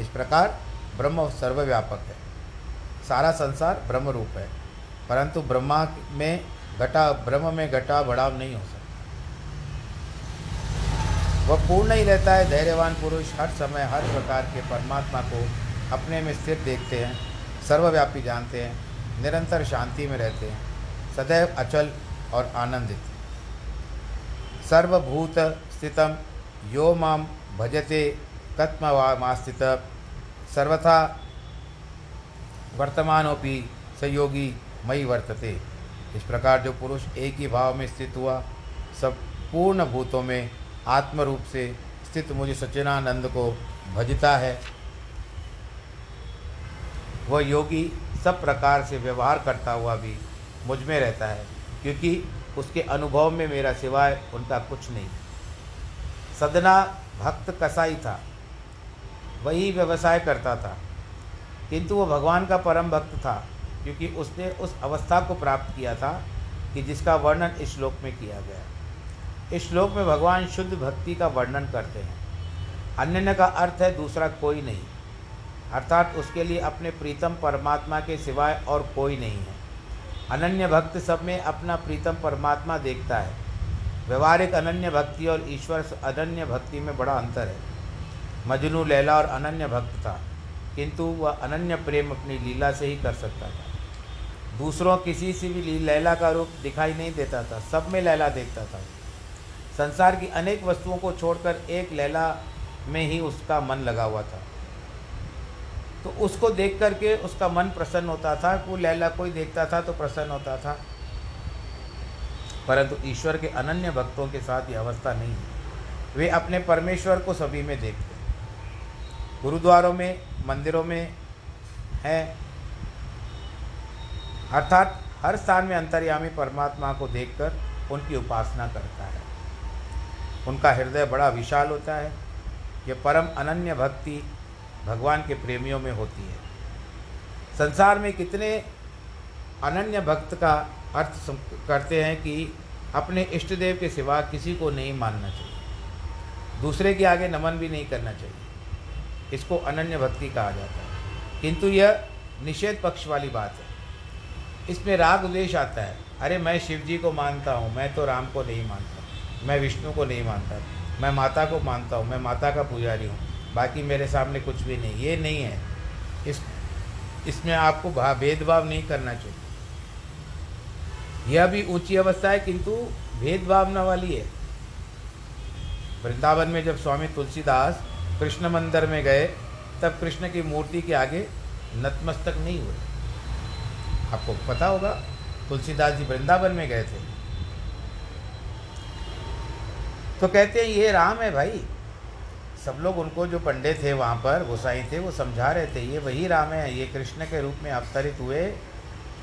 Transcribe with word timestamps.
इस 0.00 0.08
प्रकार 0.08 0.60
ब्रह्म 0.96 1.28
सर्वव्यापक 1.28 1.98
है। 1.98 2.16
सारा 3.08 3.30
संसार 3.32 3.74
ब्रह्म 3.86 4.08
रूप 4.08 4.28
है। 4.28 4.48
परंतु 5.08 5.42
ब्रह्मा 5.42 5.88
में 6.10 6.44
घटा, 6.78 7.12
ब्रह्म 7.12 7.54
में 7.54 7.70
घटा, 7.70 8.02
बढ़ाव 8.02 8.38
नहीं 8.38 8.54
हो 8.54 8.60
सकता 8.60 8.73
वह 11.46 11.66
पूर्ण 11.68 11.92
ही 11.92 12.04
रहता 12.04 12.34
है। 12.34 12.48
धैर्यवान 12.50 12.94
पुरुष 12.94 13.32
हर 13.40 13.48
समय 13.54 13.82
हर 13.84 14.02
प्रकार 14.02 14.42
के 14.44 14.60
परमात्मा 14.68 15.20
को 15.22 15.40
अपने 15.92 16.20
में 16.22 16.32
स्थिर 16.34 16.58
देखते 16.64 16.98
हैं, 16.98 17.14
सर्वव्यापी 17.68 18.22
जानते 18.22 18.62
हैं, 18.62 18.72
निरंतर 19.22 19.64
शांति 19.64 20.06
में 20.06 20.16
रहते 20.18 20.46
हैं, 20.46 20.58
सदैव 21.16 21.54
अचल 21.58 21.90
और 22.34 22.52
आनंदित। 22.56 23.12
सर्वभूत 24.70 25.38
स्थितम, 25.72 26.16
यो 26.72 26.94
माम 26.94 27.26
भजते 27.58 28.02
कत्मवास्थित 28.60 29.62
सर्वथा 30.54 30.98
वर्तमानोपि 32.76 33.70
सहयोगी 34.00 34.54
मई 34.86 35.04
वर्तते। 35.04 35.56
इस 36.16 36.22
प्रकार 36.22 36.62
जो 36.62 36.72
पुरुष 36.72 37.02
एक 37.18 37.34
ही 37.36 37.46
भाव 37.48 37.74
में 37.74 37.86
स्थित 37.86 38.16
हुआ, 38.16 38.42
सब 39.00 39.12
पूर्ण 39.52 39.84
भूतों 39.84 40.22
में 40.22 40.50
आत्म 40.88 41.20
रूप 41.20 41.42
से 41.52 41.66
स्थित 42.04 42.32
मुझे 42.32 42.54
सच्चिदानंद 42.54 43.26
को 43.26 43.50
भजता 43.94 44.36
है। 44.36 44.58
वह 47.28 47.42
योगी 47.42 47.90
सब 48.24 48.40
प्रकार 48.40 48.84
से 48.84 48.98
व्यवहार 48.98 49.38
करता 49.38 49.72
हुआ 49.72 49.94
भी 49.96 50.16
मुझमें 50.66 50.98
रहता 51.00 51.26
है, 51.26 51.44
क्योंकि 51.82 52.22
उसके 52.58 52.80
अनुभव 52.82 53.30
में 53.30 53.46
मेरा 53.48 53.72
सिवाय 53.72 54.20
उनका 54.34 54.58
कुछ 54.58 54.90
नहीं। 54.90 55.08
सदना 56.40 56.82
भक्त 57.20 57.50
कसाई 57.62 57.94
था, 57.96 58.18
वही 59.42 59.70
व्यवसाय 59.72 60.20
करता 60.20 60.54
था, 60.56 60.76
किंतु 61.70 61.94
वो 61.94 62.06
भगवान 62.06 62.46
का 62.46 62.56
परम 62.58 62.90
भक्त 62.90 63.16
था, 63.18 63.34
क्योंकि 63.84 64.06
उसने 64.16 64.50
उस 64.50 64.74
अवस्था 64.82 65.20
को 65.20 65.34
प्राप्त 65.34 65.74
किया 65.76 65.94
था 65.94 66.12
कि 66.74 66.82
जिसका 66.82 67.14
वर्णन 67.16 67.56
इस 67.60 67.74
श्लोक 67.76 67.94
में 68.02 68.12
किया 68.18 68.40
गया। 68.40 68.62
इस 69.54 69.68
श्लोक 69.68 69.90
में 69.90 70.06
भगवान 70.06 70.46
शुद्ध 70.46 70.72
भक्ति 70.74 71.14
का 71.14 71.26
वर्णन 71.26 71.68
करते 71.72 71.98
हैं। 71.98 72.14
अन्य 72.98 73.34
का 73.34 73.44
अर्थ 73.44 73.82
है 73.82 73.96
दूसरा 73.96 74.28
कोई 74.28 74.62
नहीं। 74.62 74.80
अर्थात 75.72 76.14
उसके 76.16 76.44
लिए 76.44 76.58
अपने 76.58 76.90
प्रीतम 76.90 77.34
परमात्मा 77.42 78.00
के 78.00 78.16
सिवाय 78.16 78.62
और 78.68 78.82
कोई 78.94 79.16
नहीं 79.16 79.38
है। 79.38 79.54
अनन्य 80.30 80.66
भक्त 80.66 80.98
सब 80.98 81.22
में 81.22 81.38
अपना 81.38 81.76
प्रीतम 81.76 82.14
परमात्मा 82.14 82.78
देखता 82.78 83.18
है। 83.18 83.32
व्यवहारिक 84.08 84.54
अनन्य 84.54 84.90
भक्ति 84.90 85.26
और 85.26 85.44
ईश्वर 85.48 85.84
अनन्य 86.04 86.44
भक्ति 86.44 86.80
में 86.80 86.96
बड़ा 86.96 87.12
अंतर 87.12 87.48
है। 87.48 87.56
मजनू, 88.46 88.84
लैला 88.84 89.16
और 89.16 89.24
अनन्य 89.24 89.66
भक्त 89.66 89.98
था, 89.98 90.20
किंतु 90.76 91.04
वह 91.04 91.30
अनन्य 91.30 91.76
प्रेम 91.76 92.10
अपनी 92.10 92.38
लीला 92.38 92.72
से 92.72 92.86
ही 92.86 92.96
कर 92.96 93.12
सकता 93.12 93.46
था। 93.46 94.58
दूसरों 94.58 94.96
किसी 94.96 95.32
से 95.32 95.48
भी 95.48 95.78
लैला 95.78 96.14
का 96.14 96.30
रूप 96.30 96.48
दिखाई 96.62 96.94
नहीं 96.94 97.14
देता 97.14 97.42
था, 97.42 97.60
सब 97.60 97.88
में 97.88 98.00
लैला 98.02 98.28
देखता 98.28 98.64
था। 98.64 98.80
संसार 99.76 100.16
की 100.16 100.26
अनेक 100.26 100.64
वस्तुओं 100.64 100.96
को 100.96 101.12
छोड़कर 101.12 101.56
एक 101.70 101.92
लैला 101.92 102.36
में 102.88 103.06
ही 103.10 103.20
उसका 103.20 103.60
मन 103.60 103.76
लगा 103.76 104.04
हुआ 104.04 104.22
था। 104.22 104.40
तो 106.04 106.10
उसको 106.10 106.50
देख 106.50 106.78
करके 106.80 107.16
उसका 107.16 107.48
मन 107.48 107.64
प्रसन्न 107.64 108.08
होता 108.08 108.34
था 108.36 108.54
वो 108.68 108.76
लैला 108.76 109.08
कोई 109.08 109.30
देखता 109.30 109.66
था 109.66 109.80
तो 109.80 109.92
प्रसन्न 109.92 110.30
होता 110.30 110.56
था। 110.56 110.76
परंतु 112.68 112.96
ईश्वर 113.08 113.36
के 113.36 113.48
अनन्य 113.48 113.90
भक्तों 113.90 114.26
के 114.28 114.40
साथ 114.40 114.70
ये 114.70 114.74
अवस्था 114.74 115.12
नहीं 115.12 115.32
है। 115.32 116.16
वे 116.16 116.28
अपने 116.28 116.58
परमेश्वर 116.58 117.18
को 117.18 117.34
सभी 117.34 117.62
में 117.62 117.80
देखते 117.80 118.12
गुरुद्वारों 119.42 119.92
में, 119.92 120.20
मंदिरों 120.46 120.84
में 120.84 121.12
हैं। 122.02 122.38
अर्थात 124.52 125.02
हर 125.22 125.36
स्थान 125.36 125.64
में 125.64 125.76
अंतर्यामी 125.76 126.28
परमात्मा 126.28 126.92
को 126.92 127.08
देखकर 127.08 127.60
उनकी 127.90 128.16
उपासना 128.16 128.66
करता 128.68 129.04
है। 129.04 129.22
उनका 130.48 130.72
हृदय 130.72 131.04
बड़ा 131.04 131.28
विशाल 131.28 131.68
होता 131.68 131.94
है। 131.94 132.12
यह 132.88 132.94
परम 133.04 133.26
अनन्य 133.36 133.74
भक्ति 133.74 134.30
भगवान 134.86 135.22
के 135.22 135.34
प्रेमियों 135.34 135.80
में 135.80 135.92
होती 135.92 136.22
है। 136.22 136.36
संसार 137.58 137.98
में 137.98 138.12
कितने 138.12 138.64
अनन्य 139.62 140.00
भक्त 140.00 140.34
का 140.34 140.68
अर्थ 140.94 141.34
करते 141.68 142.04
हैं 142.04 142.16
कि 142.16 142.58
अपने 142.94 143.22
इष्ट 143.22 143.54
देव 143.54 143.76
के 143.76 143.88
सिवा 143.88 144.20
किसी 144.20 144.54
को 144.54 144.70
नहीं 144.70 144.92
मानना 144.92 145.28
चाहिए। 145.28 145.54
दूसरे 146.60 146.94
के 146.94 147.04
आगे 147.04 147.28
नमन 147.28 147.50
भी 147.50 147.68
नहीं 147.68 147.86
करना 147.86 148.12
चाहिए। 148.12 148.34
इसको 149.34 149.56
अनन्य 149.56 149.98
भक्ति 149.98 150.28
कहा 150.28 150.50
जाता 150.50 150.72
है। 150.72 150.94
किंतु 151.42 151.66
यह 151.66 152.08
निषेध 152.42 152.80
पक्ष 152.82 153.06
वाली 153.06 153.28
बात 153.28 153.54
है। 153.54 153.74
इसमें 154.70 154.96
राग 154.96 155.24
उद्देश 155.24 155.54
आता 155.54 155.82
है। 155.82 155.98
अरे 156.20 156.38
मैं 156.38 156.58
शिव 156.58 156.78
जी 156.78 156.98
को 156.98 157.12
मानता 157.12 157.52
हूँ, 157.52 157.74
मैं 157.74 157.94
तो 157.94 158.04
राम 158.04 158.26
को 158.26 158.42
नहीं 158.42 158.68
मानता। 158.68 159.03
मैं 159.46 159.58
विष्णु 159.60 159.92
को 159.92 160.04
नहीं 160.04 160.24
मानता। 160.24 160.58
मैं 161.00 161.10
माता 161.12 161.44
को 161.44 161.58
मानता 161.60 161.96
हूँ, 161.96 162.06
मैं 162.06 162.18
माता 162.18 162.50
का 162.50 162.62
पुजारी 162.62 163.06
हूँ, 163.06 163.18
बाकी 163.54 163.82
मेरे 163.82 164.06
सामने 164.06 164.40
कुछ 164.40 164.62
भी 164.62 164.76
नहीं। 164.76 164.94
ये 164.96 165.16
नहीं 165.16 165.42
है। 165.42 165.58
इस, 166.28 166.40
इसमें 167.28 167.52
आपको 167.54 167.90
भेदभाव 167.90 168.68
नहीं 168.68 168.82
करना 168.82 169.14
चाहिए। 169.14 169.42
यह 171.28 171.46
भी 171.46 171.62
ऊँची 171.64 171.96
अवस्था 171.96 172.30
है, 172.30 172.38
किंतु 172.40 172.70
भेदभाव 173.20 173.70
न 173.70 173.78
वाली 173.78 174.14
है। 174.14 174.26
वृंदावन 176.04 176.48
में 176.48 176.64
जब 176.64 176.76
स्वामी 176.76 177.06
तुलसीदास 177.08 177.80
कृष्ण 178.20 178.48
मंदिर 178.48 178.86
में 178.86 179.02
गए, 179.04 179.26
तब 179.82 179.96
कृष्ण 180.00 180.28
की 180.28 180.42
मूर्ति 180.42 180.82
के 180.82 180.94
आगे 180.94 181.26
नतमस्तक 181.76 182.36
नहीं 182.38 182.58
हुए। 182.60 182.74
आपको 184.12 184.32
पता 184.48 184.66
होगा, 184.66 184.90
तुलसीदास 185.48 185.92
जी 185.92 186.04
वृंदावन 186.04 186.52
में 186.52 186.68
गए 186.68 186.82
थे। 186.82 187.13
तो 190.24 190.28
कहते 190.28 190.60
हैं, 190.60 190.66
ये 190.66 190.92
राम 190.92 191.18
है 191.18 191.30
भाई। 191.30 191.60
सब 192.64 192.76
लोग 192.80 192.98
उनको, 192.98 193.26
जो 193.26 193.38
पंडित 193.38 193.82
थे 193.82 193.92
वहाँ 193.92 194.16
पर, 194.16 194.44
गोसाई 194.44 194.82
थे, 194.82 194.98
वो 194.98 195.10
समझा 195.10 195.52
रहे 195.52 195.66
थे, 195.66 195.80
ये 195.80 195.98
वही 195.98 196.26
राम 196.26 196.48
है, 196.48 196.78
ये 196.78 196.86
कृष्ण 196.86 197.24
के 197.24 197.40
रूप 197.40 197.54
में 197.62 197.70
अवतरित 197.70 198.16
हुए, 198.20 198.46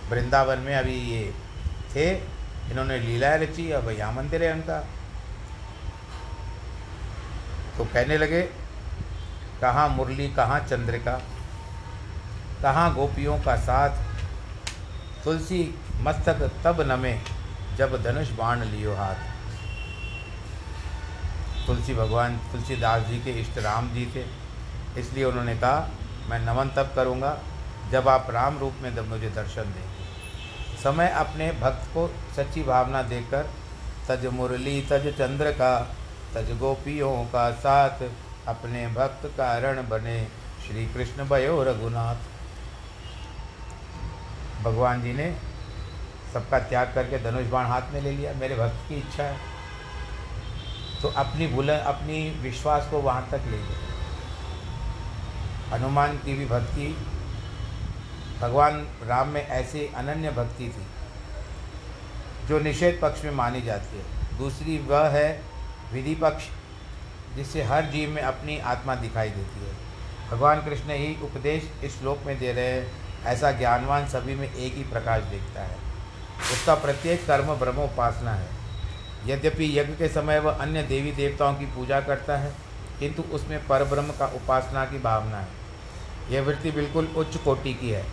वृंदावन 0.09 0.59
में 0.59 0.75
अभी 0.75 0.95
ये 0.95 1.33
थे, 1.95 2.11
इन्होंने 2.71 2.99
लीला 2.99 3.35
रची, 3.35 3.71
अब 3.71 3.89
यहाँ 3.89 4.13
मंदिर 4.13 4.43
है 4.43 4.53
उनका। 4.53 4.79
तो 7.77 7.85
कहने 7.85 8.17
लगे, 8.17 8.41
कहाँ 9.61 9.89
मुरली, 9.89 10.29
कहाँ 10.29 10.59
चंद्रिका, 10.59 11.21
कहाँ 12.61 12.93
गोपियों 12.93 13.39
का 13.39 13.55
साथ? 13.55 13.89
तुलसी 15.23 15.75
मस्तक 16.01 16.49
तब 16.63 16.81
नमे, 16.81 17.19
जब 17.77 18.03
धनुष 18.03 18.29
बाण 18.29 18.63
लियो 18.63 18.95
हाथ। 18.95 19.30
तुलसी 21.67 21.93
भगवान 21.93 22.37
तुलसीदास 22.51 23.03
जी 23.03 23.17
के 23.17 23.31
इष्ट 23.41 23.57
राम 23.57 23.89
जी 23.89 24.05
थे। 24.15 24.25
इसलिए 24.99 25.23
उन्होंने 25.23 25.55
कहा, 25.55 25.89
मैं 26.29 26.39
नमन 26.39 26.69
तब 26.69 26.91
करूँगा 26.95 27.37
जब 27.91 28.07
आप 28.07 28.27
राम 28.29 28.57
रूप 28.57 28.73
में 28.81 28.95
जब 28.95 29.07
मुझे 29.09 29.29
दर्शन 29.29 29.71
देंगे। 29.73 30.79
समय 30.83 31.09
अपने 31.09 31.51
भक्त 31.51 31.87
को 31.93 32.07
सच्ची 32.35 32.63
भावना 32.63 33.01
देकर, 33.03 33.49
तज 34.09 34.25
मुरली, 34.25 34.81
तज 34.81 35.07
चंद्र 35.17 35.51
का 35.51 35.79
तज 36.33 36.51
गोपियों 36.59 37.13
का 37.25 37.49
साथ, 37.51 38.03
अपने 38.47 38.87
भक्त 38.87 39.25
का 39.37 39.57
रण 39.57 39.87
बने 39.87 40.23
श्री 40.67 40.85
कृष्ण 40.85 41.27
भयो 41.29 41.63
रघुनाथ। 41.63 42.29
भगवान 44.63 45.01
जी 45.01 45.13
ने 45.13 45.31
सबका 46.33 46.59
त्याग 46.59 46.91
करके 46.95 47.19
धनुष 47.23 47.47
बाण 47.47 47.65
हाथ 47.65 47.93
में 47.93 48.01
ले 48.01 48.11
लिया। 48.11 48.33
मेरे 48.33 48.55
भक्त 48.55 48.87
की 48.89 48.95
इच्छा 48.95 49.23
है। 49.23 49.50
तो 51.01 51.07
अपनी 51.07 51.47
भूल 51.47 51.69
अपनी 51.69 52.29
विश्वास 52.41 52.87
को 52.91 52.97
वहाँ 52.97 53.27
तक 53.31 53.41
ले 53.45 53.57
गए। 53.57 53.79
हनुमान 55.71 56.17
की 56.17 56.33
भी 56.33 56.45
भक्ति, 56.45 56.97
भगवान 58.41 58.87
राम 59.03 59.27
में 59.27 59.47
ऐसी 59.47 59.85
अनन्य 59.95 60.31
भक्ति 60.31 60.67
थी, 60.69 60.85
जो 62.47 62.59
निषेध 62.59 62.99
पक्ष 63.01 63.23
में 63.23 63.31
मानी 63.31 63.61
जाती 63.61 63.97
है। 63.97 64.37
दूसरी 64.37 64.77
वह 64.77 65.07
है 65.07 65.41
विधि 65.93 66.15
पक्ष 66.15 66.43
जिससे 67.35 67.63
हर 67.63 67.85
जीव 67.85 68.09
में 68.09 68.21
अपनी 68.21 68.59
आत्मा 68.59 68.95
दिखाई 68.95 69.29
देती 69.29 69.65
है। 69.65 69.75
भगवान 70.31 70.61
कृष्ण 70.61 70.91
ही 70.91 71.17
उपदेश 71.23 71.71
इस 71.83 71.99
श्लोक 71.99 72.19
में 72.25 72.39
दे 72.39 72.53
रहे 72.53 72.65
हैं, 72.65 72.91
ऐसा 73.25 73.51
ज्ञानवान 73.51 74.07
सभी 74.07 74.35
में 74.35 74.53
एक 74.53 74.73
ही 74.73 74.83
प्रकाश 74.83 75.23
देखता 75.23 75.61
है। 75.61 75.77
उसका 76.53 76.75
प्रत्येक 76.75 77.27
कर्म 77.27 77.55
ब्रह्म 77.55 77.77
उपासना 77.77 78.31
है। 78.31 78.60
यद्यपि 79.25 79.79
यज्ञ 79.79 79.93
के 79.93 80.07
समय 80.07 80.39
वह 80.39 80.51
अन्य 80.51 80.83
देवी 80.83 81.11
देवताओं 81.11 81.55
की 81.55 81.65
पूजा 81.65 82.01
करता 82.01 82.37
है, 82.37 82.53
किंतु 82.99 83.21
उसमें 83.21 83.67
परब्रह्म 83.67 84.07
का 84.07 84.25
उपासना 84.25 84.85
की 84.85 84.99
भावना 84.99 85.37
है। 85.37 85.47
यह 86.31 86.41
वृत्ति 86.41 86.71
बिल्कुल 86.71 87.05
उच्च 87.17 87.37
कोटि 87.37 87.73
की 87.73 87.89
है। 87.89 88.05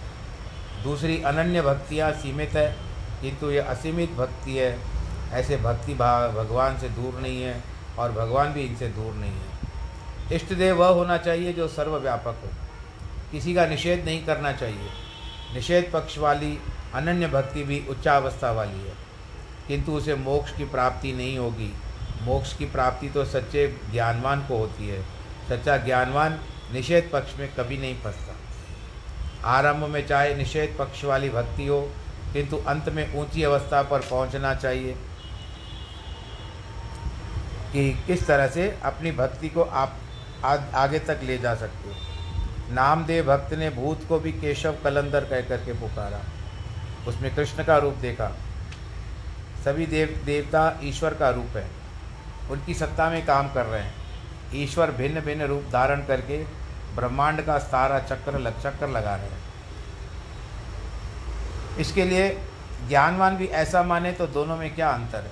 दूसरी 0.83 1.23
अनन्य 1.23 1.63
भक्तियाँ 1.63 2.13
सीमित 2.13 2.51
है, 2.51 2.77
किंतु 3.21 3.51
यह 3.51 3.65
असीमित 3.65 4.13
भक्ति 4.13 4.57
है। 4.57 4.79
ऐसे 5.33 5.57
भक्ति 5.57 5.95
भाव 5.95 6.33
भगवान 6.33 6.79
से 6.79 6.89
दूर 6.89 7.21
नहीं 7.21 7.43
है 7.43 7.65
और 7.99 8.13
भगवान 8.13 8.53
भी 8.53 8.63
इनसे 8.63 8.89
दूर 8.89 9.15
नहीं 9.15 9.33
है। 9.33 10.37
इष्ट 10.37 10.53
देव 10.53 10.77
वह 10.77 10.89
होना 10.89 11.17
चाहिए 11.17 11.53
जो 11.53 11.69
सर्वव्यापक 11.69 12.41
हो। 12.45 12.49
किसी 13.33 13.55
का 13.55 13.67
निषेध 13.67 14.05
नहीं 14.05 14.27
करना 14.27 14.53
चाहिए। 14.53 14.89
निषेध 15.55 15.91
पक्ष 15.93 16.19
वाली 16.19 16.59
अनन्य 16.95 17.27
भक्ति 17.27 17.63
भी 17.63 17.87
उच्चावस्था 17.91 18.53
वाली 18.53 18.81
है। 18.81 19.08
किंतु 19.69 19.93
उसे 19.93 20.15
मोक्ष 20.15 20.57
की 20.57 20.65
प्राप्ति 20.65 21.13
नहीं 21.13 21.39
होगी। 21.39 21.73
मोक्ष 22.23 22.57
की 22.57 22.65
प्राप्ति 22.65 23.09
तो 23.09 23.25
सच्चे 23.25 23.67
ज्ञानवान 23.93 24.41
को 24.41 24.57
होती 24.57 24.89
है। 24.89 25.03
सच्चा 25.49 25.77
ज्ञानवान 25.77 26.41
निषेध 26.73 27.11
पक्ष 27.13 27.39
में 27.39 27.55
कभी 27.55 27.79
नहीं 27.79 27.95
फंसता। 27.95 28.35
आरंभ 29.45 29.85
में 29.85 30.07
चाहे 30.07 30.35
निषेध 30.35 30.77
पक्ष 30.79 31.05
वाली 31.05 31.31
भक्ति 31.31 31.67
हो 31.67 31.93
किंतु 32.33 32.57
अंत 32.57 32.89
में 32.89 33.15
ऊँची 33.15 33.43
अवस्था 33.43 33.83
पर 33.83 34.01
पहुँचना 34.01 34.55
चाहिए 34.55 34.97
कि 37.73 38.05
किस 38.07 38.27
तरह 38.27 38.47
से 38.47 38.79
अपनी 38.85 39.13
भक्ति 39.13 39.49
को 39.49 39.63
आप 39.63 39.97
आ, 40.45 40.57
आगे 40.75 40.99
तक 40.99 41.21
ले 41.23 41.39
जा 41.39 41.55
सकते 41.55 41.89
हो। 41.89 41.95
नामदेव 42.75 43.25
भक्त 43.27 43.55
ने 43.55 43.71
भूत 43.71 44.05
को 44.09 44.19
भी 44.19 44.33
केशव 44.33 44.77
कलंदर 44.85 45.25
कह 45.25 45.41
करके 45.41 45.73
पुकारा। 45.73 46.21
उसमें 47.09 47.35
कृष्ण 47.35 47.65
का 47.65 47.79
रूप 47.79 47.95
देखा। 47.95 48.37
सभी 49.65 49.87
देव, 49.87 50.21
देवता 50.25 50.81
ईश्वर 50.83 51.15
का 51.15 51.31
रूप 51.31 51.57
है। 51.57 51.67
उनकी 52.51 52.75
सत्ता 52.75 53.11
में 53.11 53.25
काम 53.27 53.53
कर 53.53 53.67
रहे 53.67 53.83
हैं। 53.83 53.95
ईश्वर 54.55 54.91
भिन्न 54.91 55.21
भिन्न 55.21 55.43
रूप 55.43 55.65
धारण 55.73 56.05
करके 56.05 56.45
ब्रह्मांड 56.95 57.43
का 57.43 57.59
सारा 57.59 57.99
चक्र 57.99 58.39
लग 58.39 58.63
चक्कर 58.63 58.89
लगा 58.89 59.15
रहे 59.15 59.27
हैं। 59.27 59.47
इसके 61.79 62.05
लिए 62.05 62.29
ज्ञानवान 62.89 63.37
भी 63.37 63.47
ऐसा 63.47 63.83
माने 63.83 64.13
तो 64.13 64.27
दोनों 64.27 64.57
में 64.57 64.75
क्या 64.75 64.91
अंतर 64.91 65.19
है? 65.19 65.31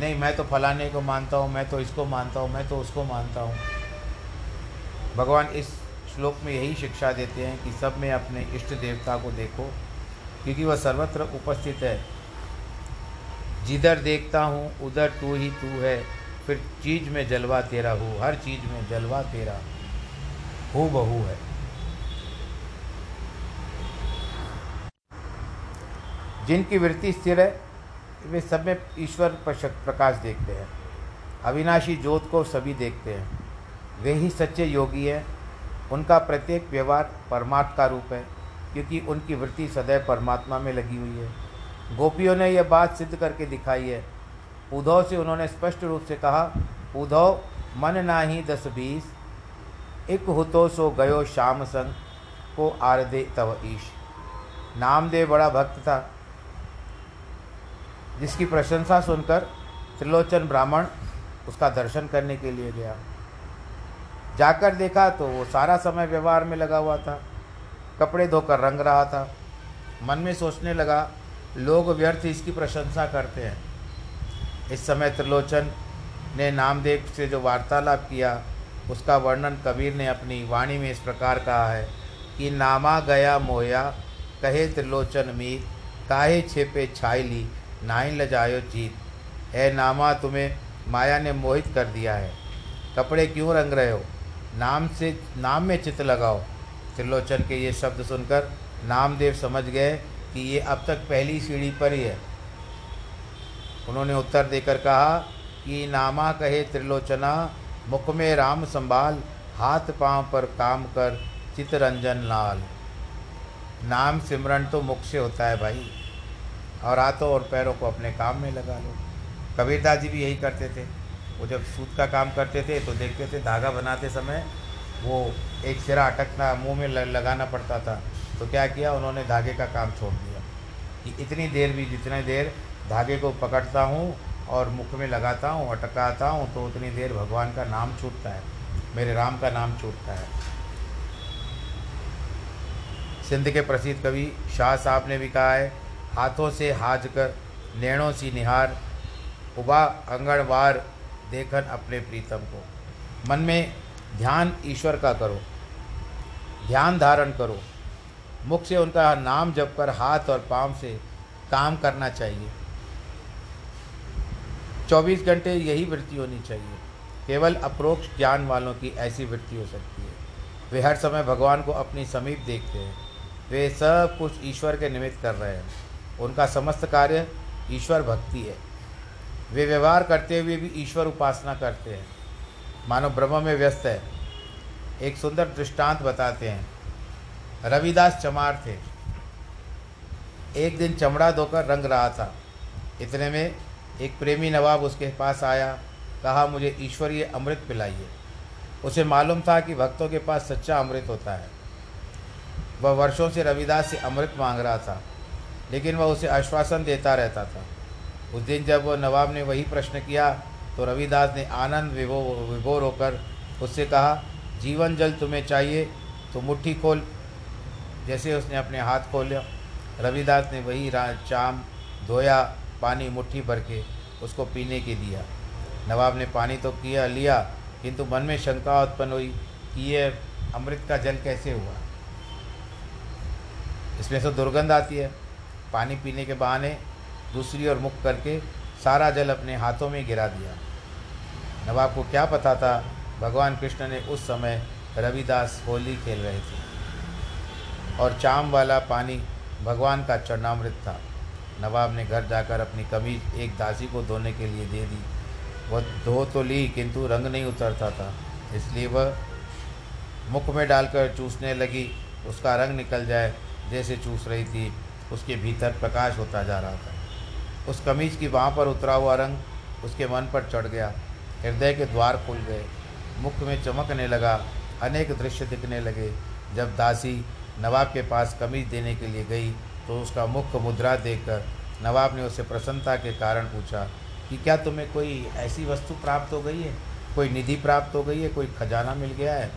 नहीं, 0.00 0.14
मैं 0.14 0.36
तो 0.36 0.44
फलाने 0.44 0.88
को 0.88 1.00
मानता 1.00 1.36
हूँ, 1.36 1.52
मैं 1.52 1.68
तो 1.70 1.80
इसको 1.80 2.04
मानता 2.04 2.40
हूँ, 2.40 2.50
मैं 2.50 2.68
तो 2.68 2.78
उसको 2.78 3.04
मानता 3.04 3.40
हूँ। 3.40 3.56
भगवान 5.16 5.46
इस 5.46 5.68
श्लोक 6.14 6.36
में 6.44 6.52
यही 6.52 6.74
शिक्षा 6.74 7.12
देते 7.12 7.46
हैं 7.46 7.64
कि 7.64 7.72
सब 7.72 7.98
में 7.98 8.12
अपने 8.12 8.40
इष्ट 8.54 8.74
देवता 8.74 9.16
को 9.16 9.30
देखो, 9.30 9.64
क्योंकि 10.44 10.64
वह 10.64 10.76
सर्वत्र 10.76 11.22
उपस्थित 11.22 11.76
है। 11.76 12.17
जिधर 13.68 13.98
देखता 13.98 14.42
हूँ, 14.44 14.80
उधर 14.82 15.10
तू 15.10 15.34
ही 15.34 15.50
तू 15.50 15.66
है। 15.66 16.02
फिर 16.46 16.60
चीज़ 16.82 17.10
में 17.10 17.28
जलवा 17.28 17.60
तेरा 17.62 17.90
हो, 17.90 18.18
हर 18.20 18.34
चीज़ 18.34 18.60
में 18.72 18.88
जलवा 18.88 19.22
तेरा 19.22 19.58
हो, 20.74 20.88
बहू 20.88 21.18
है। 21.22 21.36
जिनकी 26.46 26.78
वृत्ति 26.78 27.12
स्थिर 27.12 27.40
है, 27.40 27.60
वे 28.26 28.40
सब 28.40 28.64
में 28.66 28.76
ईश्वर 28.98 29.28
प्रकाश 29.28 30.16
देखते 30.16 30.52
हैं। 30.52 30.68
अविनाशी 31.44 31.96
ज्योत 31.96 32.28
को 32.30 32.44
सभी 32.44 32.74
देखते 32.74 33.14
हैं। 33.14 33.38
वे 34.02 34.12
ही 34.12 34.30
सच्चे 34.30 34.64
योगी 34.64 35.06
हैं। 35.06 35.24
उनका 35.92 36.18
प्रत्येक 36.18 36.68
व्यवहार 36.70 37.04
परमात्मा 37.30 37.76
का 37.76 37.86
रूप 37.86 38.12
है, 38.12 38.24
क्योंकि 38.72 39.00
उनकी 39.00 39.34
वृत्ति 39.34 39.68
सदैव 39.68 40.04
परमात्मा 40.08 40.58
में 40.58 40.72
लगी 40.72 40.96
हुई 40.96 41.18
है। 41.18 41.47
गोपियों 41.96 42.36
ने 42.36 42.50
यह 42.50 42.62
बात 42.62 42.96
सिद्ध 42.96 43.14
करके 43.16 43.46
दिखाई 43.46 43.88
है। 43.88 44.04
उद्धव 44.72 45.02
से 45.02 45.16
उन्होंने 45.16 45.46
स्पष्ट 45.48 45.84
रूप 45.84 46.04
से 46.08 46.14
कहा, 46.14 46.50
उद्धव, 46.96 47.40
मन 47.76 48.04
ना 48.04 48.20
ही 48.20 48.42
दस 48.42 48.66
बीस। 48.66 49.04
एक 50.10 50.26
हुतो 50.26 50.68
सो 50.68 50.90
गयो 50.90 51.24
श्याम 51.24 51.64
संग, 51.64 51.92
को 52.56 52.68
आरदे 52.82 53.22
तव 53.36 53.56
ईश। 53.64 53.90
नामदेव 54.76 55.28
बड़ा 55.28 55.48
भक्त 55.48 55.78
था, 55.78 55.98
जिसकी 58.20 58.44
प्रशंसा 58.44 59.00
सुनकर 59.00 59.40
त्रिलोचन 59.98 60.48
ब्राह्मण 60.48 60.86
उसका 61.48 61.70
दर्शन 61.70 62.06
करने 62.06 62.36
के 62.36 62.50
लिए 62.50 62.72
गया। 62.72 62.94
जाकर 64.38 64.74
देखा 64.74 65.08
तो 65.10 65.26
वो 65.26 65.44
सारा 65.44 65.76
समय 65.76 66.06
व्यवहार 66.06 66.44
में 66.44 66.56
लगा 66.56 66.76
हुआ 66.76 66.96
था। 66.96 67.20
कपड़े 68.00 68.26
धोकर 68.28 68.60
रंग 68.60 68.80
रहा 68.80 69.04
था। 69.04 69.28
मन 70.02 70.18
में 70.18 70.34
सोचने 70.34 70.74
लगा 70.74 71.10
लोग 71.56 71.90
व्यर्थ 71.90 72.26
इसकी 72.26 72.52
प्रशंसा 72.52 73.06
करते 73.06 73.44
हैं। 73.44 73.58
इस 74.72 74.86
समय 74.86 75.10
त्रिलोचन 75.10 75.72
ने 76.36 76.50
नामदेव 76.50 77.12
से 77.16 77.26
जो 77.26 77.40
वार्तालाप 77.40 77.98
किया, 78.10 78.42
उसका 78.90 79.16
वर्णन 79.16 79.56
कबीर 79.66 79.94
ने 79.94 80.06
अपनी 80.06 80.48
वाणी 80.48 80.78
में 80.78 80.90
इस 80.90 80.98
प्रकार 80.98 81.38
कहा 81.38 81.68
है 81.68 81.88
कि, 82.38 82.50
नामा 82.50 83.00
गया 83.00 83.38
मोया, 83.38 83.94
कहे 84.42 84.66
त्रिलोचन 84.66 85.32
मीर 85.34 85.68
काहे 86.08 86.42
छेपे 86.42 86.92
छाई 86.96 87.22
ली 87.22 87.48
नाइन 87.84 88.22
लजायो 88.22 88.60
जीत। 88.60 88.94
है 89.54 89.72
नामा, 89.72 90.14
तुम्हें 90.14 90.56
माया 90.88 91.18
ने 91.18 91.32
मोहित 91.32 91.74
कर 91.74 91.84
दिया 91.84 92.14
है। 92.14 92.32
कपड़े 92.96 93.26
क्यों 93.26 93.54
रंग 93.54 93.72
रहे 93.72 93.90
हो? 93.90 94.04
नाम 94.56 94.88
से, 94.88 95.20
नाम 95.36 95.62
में 95.62 95.82
चित्त 95.82 96.00
लगाओ। 96.00 96.38
त्रिलोचन 96.96 97.38
के 97.38 97.56
ये 97.56 97.72
शब्द 97.72 98.04
सुनकर 98.04 98.52
नामदेव 98.84 99.34
समझ 99.34 99.64
गए 99.64 100.00
कि 100.34 100.40
ये 100.40 100.60
अब 100.60 100.84
तक 100.86 100.96
पहली 100.96 101.40
सीढ़ी 101.40 101.70
पर 101.70 101.92
ही 101.92 102.02
है। 102.02 102.18
उन्होंने 103.88 104.14
उत्तर 104.14 104.44
देकर 104.44 104.76
कहा 104.76 105.18
कि 105.64 105.86
नामा 105.86 106.32
कहे 106.32 106.62
त्रिलोचना, 106.62 107.50
मुख 107.88 108.14
में 108.14 108.36
राम 108.36 108.64
संभाल, 108.64 109.22
हाथ 109.56 109.80
पाँव 109.80 110.22
पर 110.32 110.44
काम 110.44 110.84
कर, 110.84 111.20
चितरंजन 111.56 112.16
लाल। 112.16 112.62
नाम 113.84 114.20
सिमरन 114.20 114.66
तो 114.66 114.80
मुख 114.80 115.02
से 115.02 115.18
होता 115.18 115.46
है 115.46 115.56
भाई। 115.56 115.90
और 116.84 116.98
हाथों 116.98 117.30
और 117.30 117.42
पैरों 117.42 117.74
को 117.74 117.86
अपने 117.86 118.12
काम 118.12 118.36
में 118.36 118.50
लगा 118.52 118.78
लो। 118.78 118.94
कबीरदास 119.58 119.98
जी 119.98 120.08
भी 120.08 120.22
यही 120.22 120.36
करते 120.36 120.68
थे। 120.68 120.84
वो 121.38 121.46
जब 121.46 121.64
सूत 121.64 121.88
का 121.96 122.06
काम 122.06 122.30
करते 122.30 122.62
थे 122.62 122.80
तो 122.80 122.92
देखते 122.92 123.26
थे, 123.26 123.40
धागा 123.40 123.70
बनाते 123.70 124.08
समय 124.08 124.46
वो 125.02 125.32
एक 125.64 125.80
सिरा 125.80 126.06
अटकना, 126.06 126.54
मुँह 126.54 126.78
में 126.78 126.88
लगाना 126.88 127.44
पड़ता 127.44 127.78
था। 127.78 128.02
तो 128.38 128.46
क्या 128.46 128.66
किया? 128.66 128.92
उन्होंने 128.92 129.24
धागे 129.24 129.54
का 129.54 129.66
काम 129.66 129.90
छोड़ 129.90 130.12
दिया। 130.12 130.40
कि 131.04 131.22
इतनी 131.22 131.48
देर 131.48 131.72
भी 131.72 131.84
जितने 131.86 132.22
देर 132.22 132.52
धागे 132.90 133.16
को 133.18 133.30
पकड़ता 133.32 133.82
हूँ 133.82 134.16
और 134.48 134.68
मुख 134.68 134.94
में 134.94 135.06
लगाता 135.08 135.50
हूँ, 135.50 135.70
अटकाता 135.70 136.28
हूँ 136.28 136.52
तो 136.54 136.66
उतनी 136.66 136.90
देर 136.90 137.12
भगवान 137.12 137.54
का 137.54 137.64
नाम 137.64 137.96
छूटता 137.96 138.30
है। 138.30 138.42
मेरे 138.96 139.14
राम 139.14 139.38
का 139.38 139.50
नाम 139.50 139.76
छूटता 139.78 140.12
है। 140.12 140.26
सिंध 143.28 143.50
के 143.50 143.60
प्रसिद्ध 143.60 144.02
कवि 144.02 144.32
शाह 144.56 144.76
साहब 144.76 145.08
ने 145.08 145.18
भी 145.18 145.28
कहा 145.28 145.52
है, 145.52 145.72
हाथों 146.12 146.50
से 146.50 146.72
हाज 146.72 147.06
कर, 147.06 147.34
नैणों 147.76 148.12
सी 148.12 148.30
निहार, 148.30 148.76
उबा 149.58 149.84
अंगड़वार 150.08 150.84
देखन 151.30 151.62
अपने 151.70 151.98
प्रीतम 152.00 152.46
को। 152.52 152.64
मन 153.28 153.38
में 153.40 153.74
ध्यान 154.16 154.52
ईश्वर 154.64 154.96
का 154.96 155.12
करो, 155.12 155.40
ध्यान 156.66 156.98
धारण 156.98 157.32
करो 157.32 157.60
मुख 158.48 158.64
से 158.64 158.76
उनका 158.76 159.14
नाम 159.14 159.52
जप 159.52 159.74
कर 159.76 159.90
हाथ 159.90 160.20
और 160.20 160.46
पाँव 160.50 160.74
से 160.74 161.00
काम 161.50 161.76
करना 161.76 162.08
चाहिए। 162.08 162.48
चौबीस 164.88 165.22
घंटे 165.22 165.54
यही 165.54 165.84
वृत्ति 165.84 166.16
होनी 166.16 166.40
चाहिए। 166.40 166.76
केवल 167.26 167.54
अप्रोक्ष 167.54 168.16
ज्ञान 168.16 168.46
वालों 168.46 168.74
की 168.74 168.88
ऐसी 168.88 169.24
वृत्ति 169.24 169.56
हो 169.56 169.66
सकती 169.66 170.02
है। 170.02 170.08
वे 170.72 170.80
हर 170.80 170.96
समय 170.96 171.22
भगवान 171.22 171.62
को 171.62 171.72
अपनी 171.72 172.06
समीप 172.06 172.38
देखते 172.38 172.78
हैं। 172.78 172.96
वे 173.50 173.70
सब 173.70 174.16
कुछ 174.18 174.32
ईश्वर 174.44 174.76
के 174.76 174.88
निमित्त 174.88 175.22
कर 175.22 175.34
रहे 175.34 175.56
हैं। 175.56 175.64
उनका 176.20 176.46
समस्त 176.46 176.86
कार्य 176.86 177.28
ईश्वर 177.70 178.02
भक्ति 178.02 178.40
है। 178.40 178.56
वे 179.52 179.66
व्यवहार 179.66 180.02
करते 180.02 180.40
हुए 180.40 180.56
भी 180.56 180.82
ईश्वर 180.82 181.06
उपासना 181.06 181.54
करते 181.54 181.94
हैं। 181.94 182.06
मानव 182.88 183.10
ब्रह्म 183.10 183.42
में 183.42 183.56
व्यस्त 183.56 183.86
है। 183.86 184.02
एक 185.02 185.16
सुंदर 185.16 185.44
दृष्टांत 185.44 186.02
बताते 186.02 186.48
हैं। 186.48 186.77
रविदास 187.64 188.20
चमार 188.22 188.62
थे। 188.66 188.76
एक 190.56 190.76
दिन 190.78 190.94
चमड़ा 190.94 191.30
धोकर 191.30 191.64
रंग 191.64 191.84
रहा 191.84 192.08
था। 192.10 192.32
इतने 193.00 193.30
में 193.30 193.54
एक 194.00 194.18
प्रेमी 194.18 194.50
नवाब 194.50 194.82
उसके 194.82 195.06
पास 195.08 195.42
आया, 195.44 195.72
कहा, 196.22 196.46
मुझे 196.46 196.76
ईश्वरीय 196.80 197.24
अमृत 197.24 197.64
पिलाइए। 197.68 198.06
उसे 198.84 199.04
मालूम 199.04 199.40
था 199.40 199.58
कि 199.60 199.74
भक्तों 199.74 200.08
के 200.08 200.18
पास 200.18 200.42
सच्चा 200.42 200.78
अमृत 200.78 201.06
होता 201.08 201.34
है। 201.34 201.48
वह 202.82 202.90
वर्षों 202.92 203.28
से 203.30 203.42
रविदास 203.42 203.90
से 203.90 203.96
अमृत 203.98 204.34
मांग 204.38 204.60
रहा 204.60 204.78
था, 204.78 205.00
लेकिन 205.72 205.96
वह 205.96 206.06
उसे 206.06 206.26
आश्वासन 206.28 206.84
देता 206.84 207.14
रहता 207.14 207.44
था। 207.44 207.64
उस 208.34 208.42
दिन 208.42 208.64
जब 208.64 208.84
वह 208.84 208.96
नवाब 208.96 209.32
ने 209.34 209.42
वही 209.42 209.62
प्रश्न 209.62 210.00
किया 210.00 210.30
तो 210.76 210.84
रविदास 210.84 211.34
ने 211.36 211.44
आनंद 211.44 211.92
विभो, 211.92 212.20
विभोर 212.50 212.82
होकर 212.82 213.20
उससे 213.62 213.86
कहा, 213.86 214.22
जीवन 214.60 214.96
जल 214.96 215.12
तुम्हें 215.12 215.46
चाहिए 215.46 215.84
तो 216.32 216.40
मुट्ठी 216.40 216.74
खोल 216.74 217.06
जैसे 218.08 218.34
उसने 218.34 218.56
अपने 218.56 218.80
हाथ 218.80 219.00
खोले, 219.00 219.38
रविदास 220.00 220.48
ने 220.52 220.60
वही 220.60 220.90
चाम, 221.28 221.62
धोया, 222.06 222.42
पानी, 222.82 223.08
मुट्ठी 223.08 223.40
भर 223.40 223.60
के 223.60 223.82
उसको 224.22 224.44
पीने 224.44 224.80
के 224.80 224.94
दिया। 224.94 225.22
नवाब 225.88 226.16
ने 226.16 226.26
पानी 226.26 226.56
तो 226.56 226.70
किया, 226.70 227.06
लिया, 227.06 227.40
किंतु 227.82 228.04
मन 228.04 228.22
में 228.22 228.38
शंका 228.38 228.82
उत्पन्न 228.82 229.12
हुई 229.12 229.26
कि 229.74 229.92
यह 229.94 230.18
अमृत 230.54 230.84
का 230.88 230.96
जल 230.96 231.16
कैसे 231.16 231.52
हुआ। 231.52 231.74
इसमें 234.00 234.20
से 234.20 234.30
दुर्गंध 234.30 234.72
आती 234.72 234.96
है। 234.96 235.10
पानी 235.72 235.96
पीने 235.96 236.24
के 236.24 236.34
बहाने 236.34 236.78
दूसरी 237.32 237.68
ओर 237.68 237.78
मुख 237.78 237.92
करके 238.04 238.40
सारा 238.84 239.10
जल 239.10 239.30
अपने 239.30 239.56
हाथों 239.56 239.90
में 239.90 240.06
गिरा 240.06 240.26
दिया। 240.26 240.52
नवाब 241.72 241.94
को 241.94 242.02
क्या 242.02 242.24
पता 242.24 242.54
था, 242.54 242.84
भगवान 243.20 243.56
कृष्ण 243.56 243.88
ने 243.88 244.00
उस 244.00 244.22
समय 244.22 244.62
रविदास 244.98 245.62
होली 245.68 245.96
खेल 245.96 246.20
रहे 246.20 246.38
थे। 246.38 246.67
और 248.00 248.18
चाम 248.22 248.50
वाला 248.50 248.78
पानी 248.78 249.22
भगवान 249.64 250.04
का 250.06 250.16
चरणामृत 250.16 250.72
था। 250.72 251.00
नवाब 251.60 251.94
ने 251.94 252.04
घर 252.04 252.26
जाकर 252.26 252.60
अपनी 252.60 252.84
कमीज 252.84 253.34
एक 253.34 253.56
दासी 253.56 253.86
को 253.86 254.02
धोने 254.02 254.32
के 254.32 254.46
लिए 254.46 254.66
दे 254.66 254.82
दी। 254.86 254.98
वह 255.70 255.80
धो 255.80 256.24
तो 256.24 256.42
ली, 256.42 256.68
किंतु 256.68 257.06
रंग 257.06 257.26
नहीं 257.26 257.44
उतरता 257.44 257.90
था। 257.90 258.14
इसलिए 258.54 258.86
वह 258.86 259.16
मुख 260.28 260.54
में 260.54 260.68
डालकर 260.68 261.14
चूसने 261.16 261.54
लगी। 261.54 261.90
उसका 262.28 262.56
रंग 262.56 262.76
निकल 262.76 263.06
जाए, 263.06 263.34
जैसे 263.70 263.96
चूस 263.96 264.28
रही 264.28 264.44
थी, 264.44 264.72
उसके 265.12 265.36
भीतर 265.36 265.70
प्रकाश 265.70 266.18
होता 266.18 266.42
जा 266.42 266.58
रहा 266.60 266.72
था। 266.72 266.94
उस 267.68 267.80
कमीज 267.80 268.16
की 268.16 268.28
वहाँ 268.28 268.50
पर 268.50 268.68
उतरा 268.68 268.94
हुआ 268.94 269.14
रंग 269.14 269.38
उसके 269.84 270.06
मन 270.06 270.20
पर 270.20 270.48
चढ़ 270.52 270.66
गया। 270.66 270.92
हृदय 271.42 271.74
के 271.74 271.84
द्वार 271.84 272.16
खुल 272.16 272.36
गए। 272.36 272.64
मुख 273.18 273.38
में 273.38 273.62
चमकने 273.64 274.06
लगा। 274.06 274.40
अनेक 274.82 275.18
दृश्य 275.18 275.46
दिखने 275.46 275.80
लगे। 275.80 276.12
जब 276.54 276.76
दासी 276.76 277.24
नवाब 277.60 277.86
के 277.86 278.02
पास 278.02 278.36
कमीज 278.40 278.66
देने 278.66 278.94
के 278.94 279.06
लिए 279.06 279.24
गई 279.24 279.50
तो 279.86 280.00
उसका 280.00 280.26
मुख 280.26 280.54
मुद्रा 280.62 280.94
देखकर 280.96 281.44
नवाब 281.82 282.16
ने 282.16 282.22
उसे 282.22 282.42
प्रसन्नता 282.42 282.96
के 282.96 283.12
कारण 283.12 283.44
पूछा 283.44 283.84
कि 284.28 284.36
क्या 284.36 284.56
तुम्हें 284.56 284.92
कोई 284.92 285.26
ऐसी 285.36 285.64
वस्तु 285.64 285.94
प्राप्त 285.94 286.32
हो 286.32 286.40
गई 286.42 286.60
है? 286.62 286.72
कोई 287.14 287.28
निधि 287.28 287.56
प्राप्त 287.56 287.94
हो 287.94 288.02
गई 288.02 288.20
है? 288.20 288.28
कोई 288.28 288.46
खजाना 288.58 288.94
मिल 288.94 289.12
गया 289.12 289.34
है? 289.34 289.50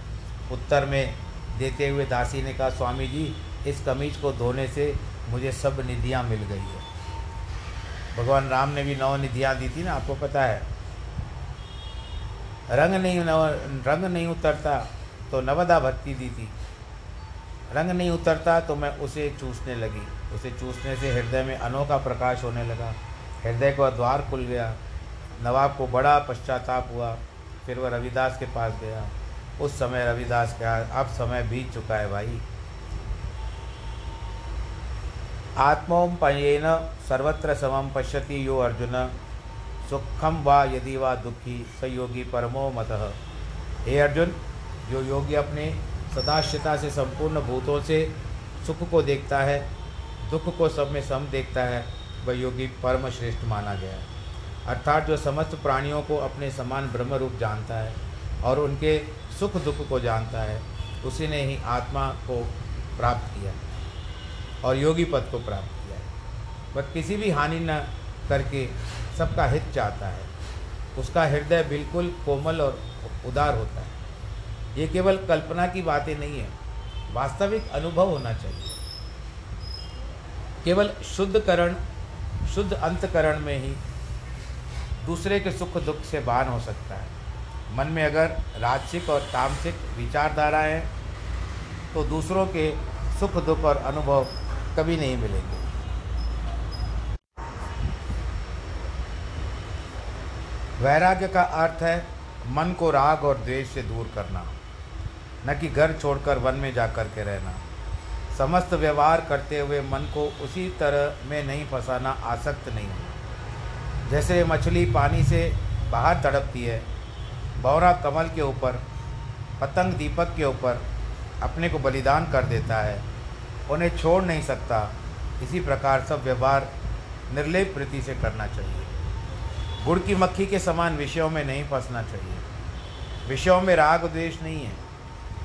उत्तर 0.52 0.86
में 0.86 1.16
देते 1.58 1.88
हुए 1.90 2.06
दासी 2.06 2.42
ने 2.42 2.54
कहा 2.54 2.70
स्वामी 2.70 3.08
जी 3.08 3.26
इस 3.68 3.84
कमीज 3.86 4.18
को 4.18 4.32
धोने 4.34 4.68
से 4.68 4.94
मुझे 5.30 5.52
सब 5.52 5.84
निधियाँ 5.88 6.24
मिल 6.24 6.44
गई 6.44 6.58
है। 6.58 6.90
भगवान 8.18 8.48
राम 8.50 8.70
ने 8.70 8.84
भी 8.84 8.96
नौ 8.96 9.16
निधियाँ 9.18 9.56
दी 9.58 9.70
थी 9.70 9.84
ना, 9.84 9.94
आपको 9.94 10.16
पता 10.16 10.44
है। 10.44 10.62
रंग 12.72 12.94
नहीं, 12.96 13.20
नव, 13.20 13.46
रंग 13.88 14.06
नहीं 14.06 14.28
उतरता 14.28 14.78
तो 15.32 15.42
नवदा 15.42 15.80
भक्ति 15.80 16.14
दी 16.14 16.30
थी। 16.30 16.50
रंग 17.76 17.92
नहीं 17.92 18.10
उतरता 18.10 18.60
तो 18.60 18.76
मैं 18.76 18.98
उसे 18.98 19.30
चूसने 19.40 19.76
लगी। 19.76 20.06
उसे 20.36 20.52
चूसने 20.52 20.96
से 20.96 21.12
हृदय 21.12 21.44
में 21.44 21.58
अनोखा 21.58 21.98
प्रकाश 21.98 22.44
होने 22.44 22.64
लगा। 22.64 22.94
हृदय 23.44 23.72
का 23.72 23.90
द्वार 23.90 24.22
खुल 24.30 24.46
गया। 24.46 24.74
नवाब 25.44 25.76
को 25.78 25.88
बड़ा 25.88 26.18
पश्चाताप 26.20 26.90
हुआ। 26.94 27.16
फिर 27.66 27.80
वह 27.80 27.90
रविदास 27.90 28.38
के 28.40 28.46
पास 28.46 28.74
गया। 28.82 29.04
उस 29.62 29.80
समय 29.80 30.06
रविदास 30.06 30.58
कहा 30.60 30.76
अब 31.00 31.08
समय 31.08 31.44
बीत 31.44 31.74
चुका 31.74 31.96
है 31.96 32.12
भाई। 32.12 32.40
आत्मोपयेन 35.58 36.64
सर्वत्र 37.10 37.56
समम 37.56 37.90
पश्यति 37.96 38.48
यो 38.48 38.58
अर्जुन। 38.58 38.94
सुखम 39.90 40.44
वा 40.44 40.64
यदि 40.64 40.98
वा 40.98 41.16
दुखी 41.16 41.66
स 41.82 41.84
योगी 41.84 42.24
परमो 42.24 42.70
मत। 42.76 42.92
हे 43.82 44.00
अर्जुन, 44.00 44.36
जो 44.92 45.02
योगी 45.02 45.36
अपने 45.36 45.66
सदाश्यता 46.16 46.78
से, 46.78 46.90
संपूर्ण 46.90 47.42
भूतों 47.42 47.82
से 47.82 48.16
सुख 48.68 48.90
को 48.90 49.02
देखता 49.02 49.40
है, 49.40 49.60
दुख 50.32 50.58
को 50.58 50.70
सब 50.70 50.92
में 50.92 51.02
सम 51.02 51.28
देखता 51.32 51.62
है, 51.62 51.86
वह 52.26 52.34
योगी 52.34 52.68
परम 52.84 53.10
श्रेष्ठ 53.10 53.44
माना 53.44 53.74
गया 53.74 53.92
है। 53.92 54.06
अर्थात 54.68 55.08
जो 55.08 55.18
समस्त 55.18 55.56
प्राणियों 55.56 56.02
को 56.02 56.18
अपने 56.18 56.52
समान 56.52 56.88
ब्रह्म 56.88 57.14
रूप 57.14 57.38
जानता 57.40 57.78
है 57.78 57.94
और 58.44 58.60
उनके 58.60 58.98
सुख 59.40 59.58
दुख 59.58 59.88
को 59.90 60.00
जानता 60.00 60.42
है, 60.42 60.62
उसी 61.06 61.28
ने 61.28 61.42
ही 61.42 61.58
आत्मा 61.66 62.08
को 62.28 62.42
प्राप्त 62.98 63.34
किया 63.34 63.54
और 64.68 64.78
योगी 64.78 65.06
पद 65.06 65.28
को 65.32 65.40
प्राप्त 65.40 65.68
किया 65.68 65.98
है। 65.98 66.04
वह 66.76 66.82
किसी 66.82 67.16
भी 67.16 67.30
हानि 67.32 67.60
न 67.60 67.80
करके 68.30 68.68
सबका 69.18 69.46
हित 69.46 69.64
चाहता 69.76 70.08
है। 70.08 70.26
उसका 70.98 71.24
हृदय 71.24 71.64
बिल्कुल 71.64 72.16
कोमल 72.26 72.62
और 72.62 72.80
उदार 73.26 73.58
होता 73.58 73.82
है। 73.82 73.91
ये 74.78 74.88
केवल 74.88 75.18
कल्पना 75.28 75.66
की 75.68 75.82
बातें 75.82 76.18
नहीं 76.20 76.40
है। 76.40 76.48
वास्तविक 77.14 77.72
अनुभव 77.72 78.10
होना 78.10 78.34
चाहिए। 78.34 78.70
केवल 80.66 80.92
शुद्धकरण, 81.08 81.76
शुद्ध 82.54 82.74
अंतकरण 82.74 83.40
में 83.40 83.58
ही 83.58 83.74
दूसरे 85.06 85.40
के 85.40 85.52
सुख 85.52 85.78
दुख 85.78 86.04
से 86.04 86.20
बान 86.22 86.48
हो 86.48 86.60
सकता 86.60 86.96
है। 86.96 87.76
मन 87.76 87.88
में 87.88 88.04
अगर 88.06 88.38
राजसिक 88.60 89.10
और 89.10 89.22
तामसिक 89.34 89.76
विचारधारा 89.98 90.60
है 90.60 90.80
तो 91.94 92.04
दूसरों 92.06 92.46
के 92.48 92.70
सुख 93.20 93.36
दुख 93.46 93.64
और 93.64 93.78
अनुभव 93.78 94.28
कभी 94.78 94.98
नहीं 94.98 95.18
मिलेंगे। 95.18 95.60
वैराग्य 100.84 101.28
का 101.28 101.42
अर्थ 101.42 101.84
है 101.84 101.98
मन 102.50 102.74
को 102.80 102.92
राग 102.92 103.24
और 103.24 103.38
द्वेष 103.38 103.68
से 103.70 103.82
दूर 103.84 104.12
करना। 104.16 104.46
न 105.48 105.58
कि 105.60 105.68
घर 105.68 105.94
छोड़कर 105.94 106.38
वन 106.38 106.54
में 106.54 106.74
जा 106.74 106.88
कर 106.88 107.04
के 107.04 107.24
रहना। 107.24 107.54
समस्त 108.38 108.74
व्यवहार 108.74 109.26
करते 109.30 109.60
हुए 109.60 109.82
मन 109.82 110.12
को 110.14 110.44
उसी 110.44 110.70
तरह 110.80 111.30
में 111.30 111.44
नहीं 111.44 111.66
फंसाना 111.66 112.10
आसक्त 112.10 112.70
नहीं 112.70 112.88
होना। 112.88 114.10
जैसे 114.10 114.44
मछली 114.44 114.86
पानी 114.86 115.24
से 115.24 115.54
बाहर 115.92 116.16
तड़पती 116.24 116.66
है, 116.66 116.84
बौरा 117.62 117.94
कमल 117.94 118.24
के 118.24 118.42
ऊपर, 118.42 118.84
पतंग 119.62 119.94
दीपक 119.94 120.36
के 120.38 120.46
ऊपर 120.46 120.82
अपने 121.44 121.70
को 121.70 121.80
बलिदान 121.80 122.32
कर 122.32 122.44
देता 122.44 122.82
है, 122.82 123.02
उन्हें 123.70 123.98
छोड़ 123.98 124.24
नहीं 124.24 124.42
सकता। 124.42 124.92
इसी 125.44 125.60
प्रकार 125.60 126.06
सब 126.10 126.24
व्यवहार 126.24 126.68
निर्लेप 127.34 127.74
प्रति 127.76 128.02
से 128.02 128.14
करना 128.16 128.48
चाहिए। 128.48 128.86
गुड़ 129.86 130.00
की 130.00 130.16
मक्खी 130.16 130.46
के 130.46 130.60
समान 130.60 130.98
विषयों 130.98 131.30
में 131.30 131.46
नहीं 131.46 131.64
फंसना 131.64 132.02
चाहिए। 132.02 132.38
विषयों 133.30 133.62
में 133.62 133.76
राग 133.76 134.06
द्वेष 134.06 134.42
नहीं 134.42 134.66
है। 134.66 134.81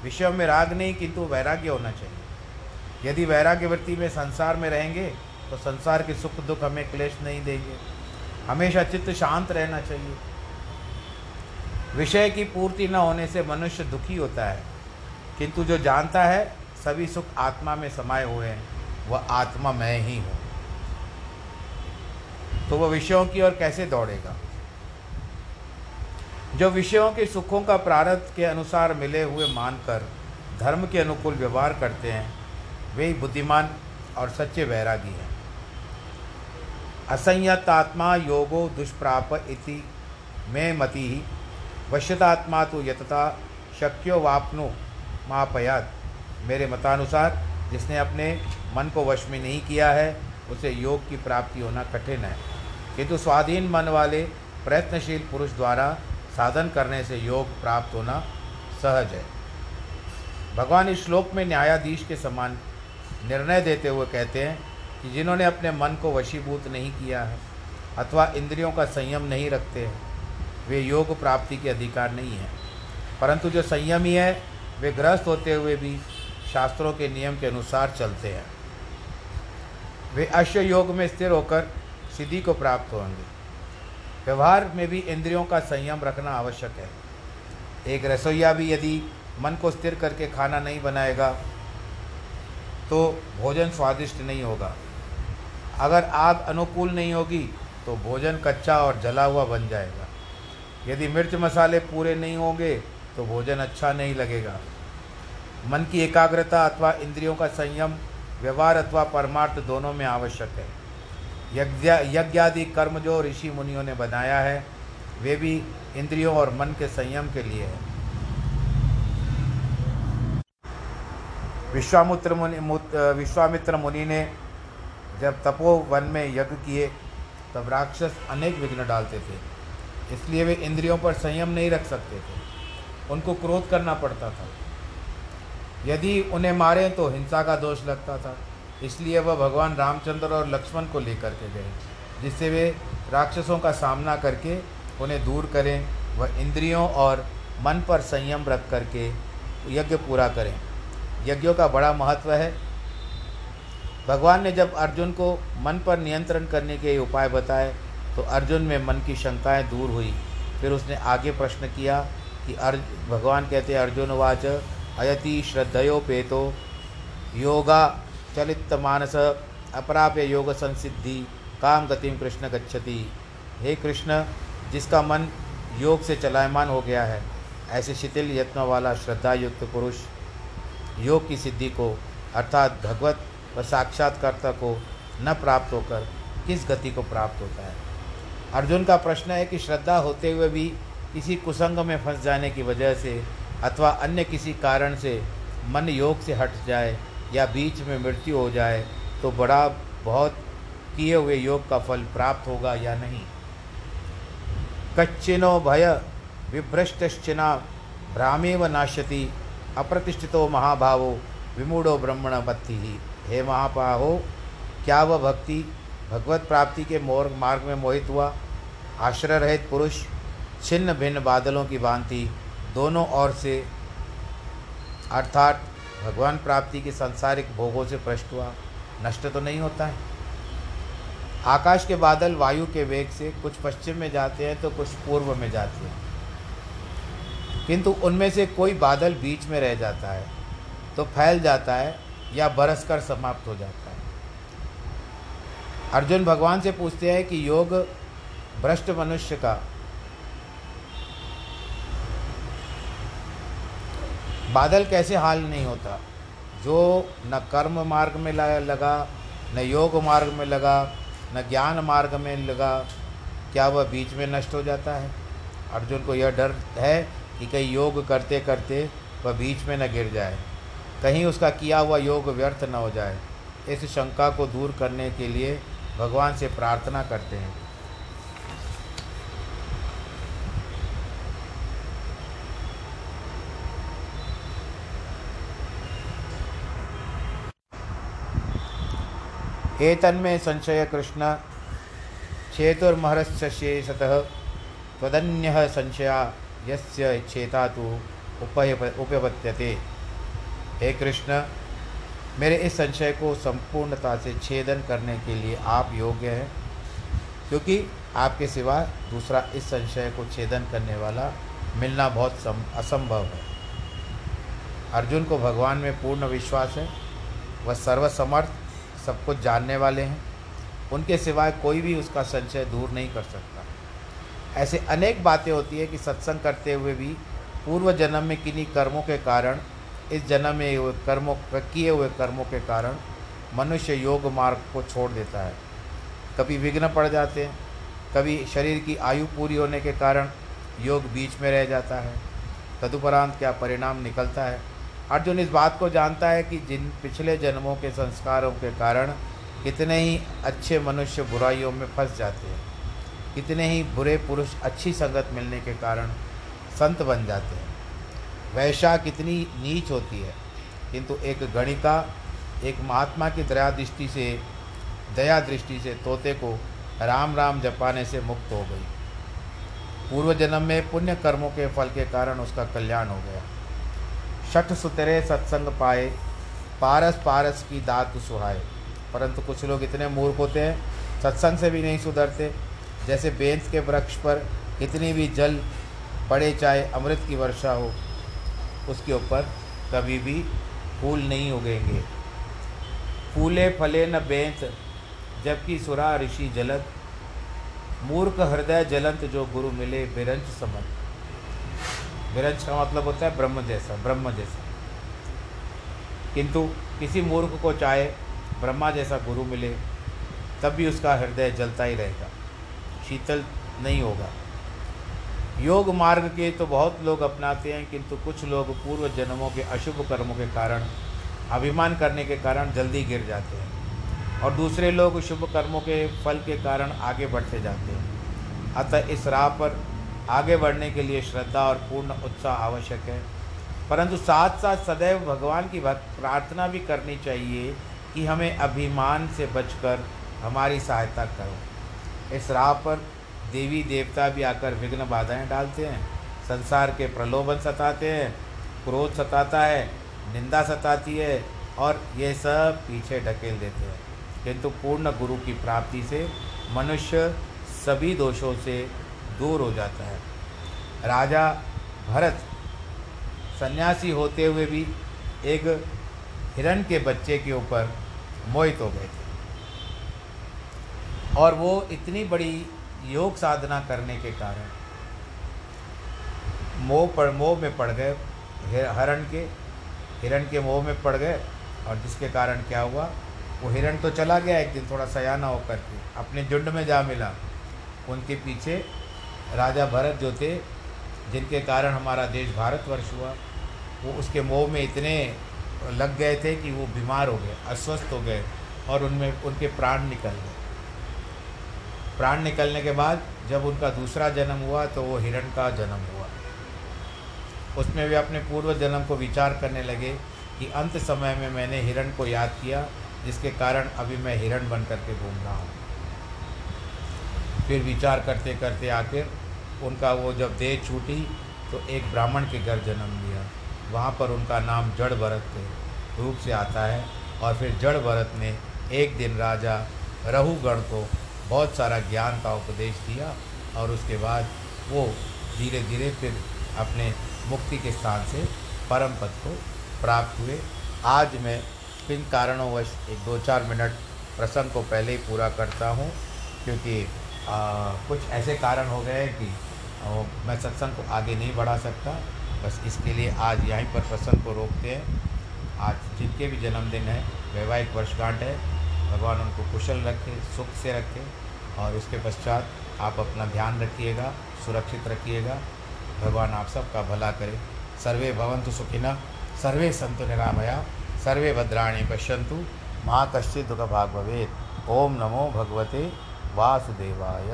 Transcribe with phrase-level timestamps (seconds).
[0.07, 5.07] विषयों में राग नहीं, किंतु वैराग्य होना चाहिए। यदि वैराग्य वृत्ति में संसार में रहेंगे
[5.51, 7.77] तो संसार के सुख दुख हमें क्लेश नहीं देंगे।
[8.49, 10.17] हमेशा चित्त शांत रहना चाहिए।
[11.95, 14.63] विषय की पूर्ति न होने से मनुष्य दुखी होता है।
[15.39, 16.53] किंतु जो जानता है,
[16.85, 18.63] सभी सुख आत्मा में समाये हुए हैं।
[19.09, 20.39] वह आत्मा मैं ही हूँ।
[22.71, 24.37] तो वह विषयों की ओर कैसे दौड़ेगा?
[26.55, 30.09] जो विषयों के सुखों का प्रारब्ध के अनुसार मिले हुए मानकर
[30.61, 32.35] धर्म के अनुकूल व्यवहार करते हैं,
[32.97, 33.71] वे बुद्धिमान
[34.19, 35.29] और सच्चे वैरागी हैं।
[37.09, 39.85] असंयत आत्मा योगो दुष्प्राप इति
[40.49, 41.23] में मति ही
[41.91, 43.39] वश्यतात्मा तो यतता
[43.81, 44.71] शक्यो वापनो
[45.29, 45.91] मापयात।
[46.45, 47.39] मेरे मतानुसार,
[47.73, 48.43] जिसने अपने
[48.75, 52.37] मन को वश में नहीं किया है, उसे योग की प्राप्ति होना कठिन है।
[52.97, 54.23] किंतु स्वाधीन मन वाले
[54.65, 55.97] प्रयत्नशील पुरुष द्वारा
[56.37, 58.21] साधन करने से योग प्राप्त होना
[58.83, 59.25] सहज है।
[60.57, 62.59] भगवान इस श्लोक में न्यायाधीश के समान
[63.29, 64.59] निर्णय देते हुए कहते हैं
[65.03, 67.39] कि जिन्होंने अपने मन को वशीभूत नहीं किया है
[67.99, 70.01] अथवा इंद्रियों का संयम नहीं रखते हैं,
[70.69, 72.51] वे योग प्राप्ति के अधिकार नहीं हैं।
[73.21, 74.43] परंतु जो संयमी है,
[74.81, 75.99] वे ग्रस्त होते हुए भी
[76.53, 78.47] शास्त्रों के नियम के अनुसार चलते हैं।
[80.15, 81.75] वे अश्व योग में स्थिर होकर
[82.17, 83.36] सिद्धि को प्राप्त होंगे।
[84.27, 86.89] व्यवहार में भी इंद्रियों का संयम रखना आवश्यक है।
[87.95, 88.95] एक रसोईया भी यदि
[89.41, 91.31] मन को स्थिर करके खाना नहीं बनाएगा
[92.91, 92.99] तो
[93.41, 94.75] भोजन स्वादिष्ट नहीं होगा।
[95.81, 97.43] अगर आग अनुकूल नहीं होगी
[97.87, 100.07] तो भोजन कच्चा और जला हुआ बन जाएगा।
[100.87, 102.75] यदि मिर्च मसाले पूरे नहीं होंगे
[103.17, 104.59] तो भोजन अच्छा नहीं लगेगा।
[105.67, 107.95] मन की एकाग्रता अथवा इंद्रियों का संयम,
[108.43, 110.67] व्यवहार अथवा परमार्थ दोनों में आवश्यक है।
[111.55, 114.67] यज्ञ, यज्ञादि कर्म जो ऋषि मुनियों ने बनाया है,
[115.23, 115.63] वे भी
[115.97, 117.97] इंद्रियों और मन के संयम के लिए है।
[121.75, 122.59] विश्वामित्र मुनि
[122.95, 124.33] विश्वामित्र मुनि ने
[125.21, 126.91] जब तपोवन में यज्ञ किए,
[127.55, 129.57] तब राक्षस अनेक विघ्न डालते थे।
[130.15, 132.41] इसलिए वे इंद्रियों पर संयम नहीं रख सकते थे।
[133.11, 134.47] उनको क्रोध करना पड़ता था।
[135.87, 138.37] यदि उन्हें मारें तो हिंसा का दोष लगता था।
[138.83, 141.71] इसलिए वह भगवान रामचंद्र और लक्ष्मण को लेकर के गए,
[142.23, 142.69] जिससे वे
[143.13, 144.59] राक्षसों का सामना करके
[145.01, 145.87] उन्हें दूर करें,
[146.17, 147.25] वह इंद्रियों और
[147.63, 149.09] मन पर संयम रख करके
[149.69, 150.55] यज्ञ पूरा करें।
[151.27, 152.53] यज्ञों का बड़ा महत्व है।
[154.09, 157.75] भगवान ने जब अर्जुन को मन पर नियंत्रण करने के उपाय बताए
[158.17, 160.13] तो अर्जुन में मन की शंकाएँ दूर हुई।
[160.61, 162.01] फिर उसने आगे प्रश्न किया
[162.47, 166.53] कि अर्ज़, भगवान कहते अर्जुन वाच अयति श्रद्धयोपेतो
[167.35, 167.85] योगा
[168.37, 169.17] चलित मानस
[169.75, 171.27] अपराप्य योग संसिद्धि
[171.63, 173.13] काम गतिम कृष्ण गच्छति।
[173.61, 174.25] हे कृष्ण,
[174.73, 175.29] जिसका मन
[175.79, 177.23] योग से चलायमान हो गया है,
[177.71, 179.95] ऐसे शिथिल यत्न वाला श्रद्धा युक्त पुरुष
[180.99, 181.99] योग की सिद्धि को,
[182.35, 183.19] अर्थात भगवत
[183.59, 184.83] व साक्षात्कर्ता को
[185.23, 186.09] न प्राप्त होकर
[186.47, 187.75] किस गति को प्राप्त होता है?
[188.55, 190.69] अर्जुन का प्रश्न है कि श्रद्धा होते हुए भी
[191.13, 193.23] किसी कुसंग में फंस जाने की वजह से
[193.63, 195.23] अथवा अन्य किसी कारण से
[195.69, 196.99] मन योग से हट जाए
[197.35, 198.85] या बीच में मृत्यु हो जाए
[199.23, 199.67] तो बड़ा
[200.05, 200.37] बहुत
[200.97, 203.21] किए हुए योग का फल प्राप्त होगा या नहीं?
[204.99, 205.87] कच्चिनो भय
[206.51, 207.55] विभ्रष्टश्चिना
[208.15, 209.29] भ्रामेव नाश्यति
[209.79, 211.11] अप्रतिष्ठितो महाभावो
[211.59, 214.15] विमूढ़ो ब्रह्मण बत्ती ही हे महापाहो
[214.85, 215.63] क्या वह भक्ति
[216.11, 218.33] भगवत प्राप्ति के मोर, मार्ग में मोहित हुआ?
[219.01, 220.03] आश्रय रहित पुरुष
[220.65, 222.29] छिन्न भिन्न बादलों की भांति
[222.75, 223.65] दोनों ओर से,
[225.13, 225.61] अर्थात
[226.07, 228.53] भगवान प्राप्ति के सांसारिक भोगों से भ्रष्ट हुआ।
[229.03, 229.95] नष्ट तो नहीं होता है।
[231.47, 235.35] आकाश के बादल वायु के वेग से कुछ पश्चिम में जाते हैं तो कुछ पूर्व
[235.35, 240.27] में जाते हैं। किंतु उनमें से कोई बादल बीच में रह जाता है
[240.97, 241.99] तो फैल जाता है
[242.35, 243.97] या बरस कर समाप्त हो जाता है।
[245.93, 247.75] अर्जुन भगवान से पूछते हैं कि योग
[248.63, 249.55] भ्रष्ट मनुष्य का
[254.53, 256.01] बादल कैसे हाल नहीं होता?
[256.65, 259.09] जो न कर्म मार्ग में लगा,
[259.55, 260.93] न योग मार्ग में लगा,
[261.35, 262.87] न ज्ञान मार्ग में लगा,
[263.53, 265.11] क्या वह बीच में नष्ट हो जाता है?
[265.73, 267.03] अर्जुन को यह डर है
[267.39, 268.91] कि कहीं योग करते करते
[269.25, 270.39] वह बीच में न गिर जाए।
[271.03, 273.19] कहीं उसका किया हुआ योग व्यर्थ न हो जाए।
[273.69, 275.61] इस शंका को दूर करने के लिए
[275.99, 277.66] भगवान से प्रार्थना करते हैं।
[289.83, 291.35] एतन्मे संशय कृष्ण
[292.57, 294.21] चेतुर्महरस्यशेषतः
[295.01, 296.33] त्वदन्यः संशया
[296.69, 297.89] यस्य चेता तो
[298.43, 299.79] उपय उपपत्यते
[300.81, 301.43] हे कृष्ण
[302.39, 306.51] मेरे इस संशय को संपूर्णता से छेदन करने के लिए आप योग्य हैं
[307.49, 311.33] क्योंकि आपके सिवा दूसरा इस संशय को छेदन करने वाला
[311.77, 313.41] मिलना बहुत सम, असंभव है।
[314.93, 316.89] अर्जुन को भगवान में पूर्ण विश्वास है
[317.67, 318.49] वह सर्वसमर्थ
[319.07, 320.21] सब कुछ जानने वाले हैं,
[320.93, 323.65] उनके सिवाय कोई भी उसका संशय दूर नहीं कर सकता।
[324.61, 327.09] ऐसे अनेक बातें होती है कि सत्संग करते हुए भी
[327.67, 329.59] पूर्व जन्म में किन्हीं कर्मों के कारण,
[330.13, 332.97] इस जन्म में हुए कर्मों, किए हुए कर्मों के कारण
[333.55, 335.55] मनुष्य योग मार्ग को छोड़ देता है।
[336.39, 337.59] कभी विघ्न पड़ जाते हैं,
[338.15, 340.29] कभी शरीर की आयु पूरी होने के कारण
[340.81, 342.15] योग बीच में रह जाता है,
[342.83, 344.61] तदुपरांत क्या परिणाम निकलता है?
[345.13, 349.13] अर्जुन इस बात को जानता है कि जिन पिछले जन्मों के संस्कारों के कारण
[349.65, 352.61] कितने ही अच्छे मनुष्य बुराइयों में फंस जाते हैं,
[353.35, 356.11] कितने ही बुरे पुरुष अच्छी संगत मिलने के कारण
[356.79, 360.35] संत बन जाते हैं। वैशा कितनी नीच होती है,
[360.93, 361.97] किंतु एक गणिका,
[362.65, 364.29] एक महात्मा की दया दृष्टि से,
[365.17, 366.59] दया दृष्टि से तोते को
[367.03, 368.85] राम राम जपाने से मुक्त हो गई।
[370.11, 373.43] पूर्व जन्म में पुण्य कर्मों के फल के कारण उसका कल्याण हो गया।
[374.53, 376.07] छठ सुतरे सत्संग पाए,
[376.81, 378.61] पारस पारस की दात सुहाए।
[379.15, 380.77] परंतु कुछ लोग इतने मूर्ख होते हैं,
[381.23, 382.51] सत्संग से भी नहीं सुधरते।
[383.07, 384.35] जैसे बेंस के वृक्ष पर
[384.79, 385.61] कितनी भी जल
[386.31, 387.93] पड़े, चाहे अमृत की वर्षा हो,
[388.89, 389.43] उसके ऊपर
[389.95, 390.43] कभी भी
[391.01, 392.01] फूल नहीं उगेंगे।
[393.35, 394.73] फूले फले न बेंत
[395.45, 396.85] जबकि सुरा ऋषि जलत।
[398.03, 400.83] मूर्ख हृदय जलंत जो गुरु मिले बिरंज समझ
[402.37, 404.65] विरज का मतलब होता है ब्रह्म जैसा ब्रह्म जैसा।
[406.35, 406.63] किंतु
[407.01, 408.05] किसी मूर्ख को चाहे
[408.61, 409.69] ब्रह्मा जैसा गुरु मिले
[410.63, 412.29] तब भी उसका हृदय जलता ही रहेगा,
[413.09, 413.45] शीतल
[413.83, 414.29] नहीं होगा।
[415.61, 420.07] योग मार्ग के तो बहुत लोग अपनाते हैं, किंतु कुछ लोग पूर्व जन्मों के अशुभ
[420.09, 420.85] कर्मों के कारण,
[421.51, 426.39] अभिमान करने के कारण जल्दी गिर जाते हैं। और दूसरे लोग शुभ कर्मों के फल
[426.39, 429.79] के कारण आगे बढ़ते जाते हैं। अतः इस राह पर
[430.31, 433.23] आगे बढ़ने के लिए श्रद्धा और पूर्ण उत्साह आवश्यक है।
[433.91, 437.77] परंतु साथ साथ सदैव भगवान की भक्त प्रार्थना भी करनी चाहिए
[438.15, 440.05] कि हमें अभिमान से बचकर
[440.43, 441.57] हमारी सहायता करो।
[442.37, 442.97] इस राह पर
[443.53, 446.09] देवी देवता भी आकर विघ्न बाधाएँ डालते हैं,
[446.49, 448.33] संसार के प्रलोभन सताते हैं,
[448.85, 449.91] क्रोध सताता है,
[450.33, 451.45] निंदा सताती है
[451.79, 454.01] और ये सब पीछे ढकेल देते हैं।
[454.45, 456.29] किंतु पूर्ण गुरु की प्राप्ति से
[456.73, 457.35] मनुष्य
[457.87, 459.06] सभी दोषों से
[459.39, 460.19] दूर हो जाता है।
[461.07, 461.49] राजा
[462.09, 462.39] भरत
[463.61, 464.87] सन्यासी होते हुए भी
[465.47, 465.67] एक
[466.57, 467.93] हिरण के बच्चे के ऊपर
[468.49, 469.25] मोहित हो गए थे।
[471.39, 472.67] और वो इतनी बड़ी
[473.07, 474.69] योग साधना करने के कारण
[476.79, 478.17] मोह पर, मोह में पड़ गए
[478.91, 479.41] हरण के,
[480.21, 481.41] हिरण के मोह में पड़ गए
[481.89, 483.05] और जिसके कारण क्या हुआ,
[483.63, 487.03] वो हिरण तो चला गया एक दिन थोड़ा सयाना होकर के, अपने झुंड में जा
[487.03, 487.31] मिला।
[488.09, 488.77] उनके पीछे
[489.55, 490.55] राजा भरत जो थे,
[491.33, 493.35] जिनके कारण हमारा देश भारतवर्ष हुआ,
[494.05, 495.15] वो उसके मोह में इतने
[495.93, 498.43] लग गए थे कि वो बीमार हो गए, अस्वस्थ हो गए
[498.89, 500.55] और उनमें उनके प्राण निकल गए।
[502.19, 506.27] प्राण निकलने के बाद जब उनका दूसरा जन्म हुआ तो वो हिरण का जन्म हुआ।
[507.79, 510.13] उसमें वे अपने पूर्व जन्म को विचार करने लगे
[510.59, 512.87] कि अंत समय में मैंने हिरण को याद किया,
[513.25, 515.69] जिसके कारण अभी मैं हिरण बन करके घूम रहा हूँ।
[517.69, 519.31] फिर विचार करते करते आखिर
[519.85, 521.21] उनका वो जब देह छूटी
[521.71, 523.43] तो एक ब्राह्मण के घर जन्म लिया।
[523.93, 525.65] वहाँ पर उनका नाम जड़ भरत के
[526.17, 527.05] रूप से आता है
[527.43, 528.55] और फिर जड़ भरत ने
[528.95, 529.77] एक दिन राजा
[530.27, 531.07] रहुगण को
[531.49, 533.35] बहुत सारा ज्ञान का उपदेश दिया
[533.77, 534.49] और उसके बाद
[534.91, 535.05] वो
[535.59, 536.33] धीरे धीरे फिर
[536.79, 537.13] अपने
[537.49, 538.45] मुक्ति के स्थान से
[538.91, 539.51] परम पद को
[540.01, 540.59] प्राप्त हुए।
[541.07, 541.61] आज मैं
[542.09, 543.93] किन कारणोंवश एक दो चार मिनट
[544.37, 546.11] प्रसंग को पहले ही पूरा करता हूँ,
[546.65, 547.07] क्योंकि
[547.49, 549.47] कुछ ऐसे कारण हो गए कि
[550.47, 552.13] मैं सत्संग को आगे नहीं बढ़ा सकता।
[552.65, 555.21] बस इसके लिए आज यहीं पर प्रसंग को रोकते हैं।
[555.81, 557.23] आज जिनके भी जन्मदिन है,
[557.55, 558.57] वैवाहिक वर्षगांठ है,
[559.11, 561.23] भगवान उनको कुशल रखे, सुख से रखे
[561.79, 564.33] और उसके पश्चात आप अपना ध्यान रखिएगा,
[564.67, 565.57] सुरक्षित रखिएगा।
[566.21, 567.59] भगवान आप सबका भला करे।
[568.05, 569.15] सर्वे भवंतु सुखिना,
[569.63, 570.83] सर्वे संतु निरामया,
[571.25, 572.65] सर्वे भद्राणी पश्यंतु
[573.07, 576.01] माँ कश्चित दुख भाग भवेद ओम नमो भगवते
[576.57, 577.51] वासुदेवाय।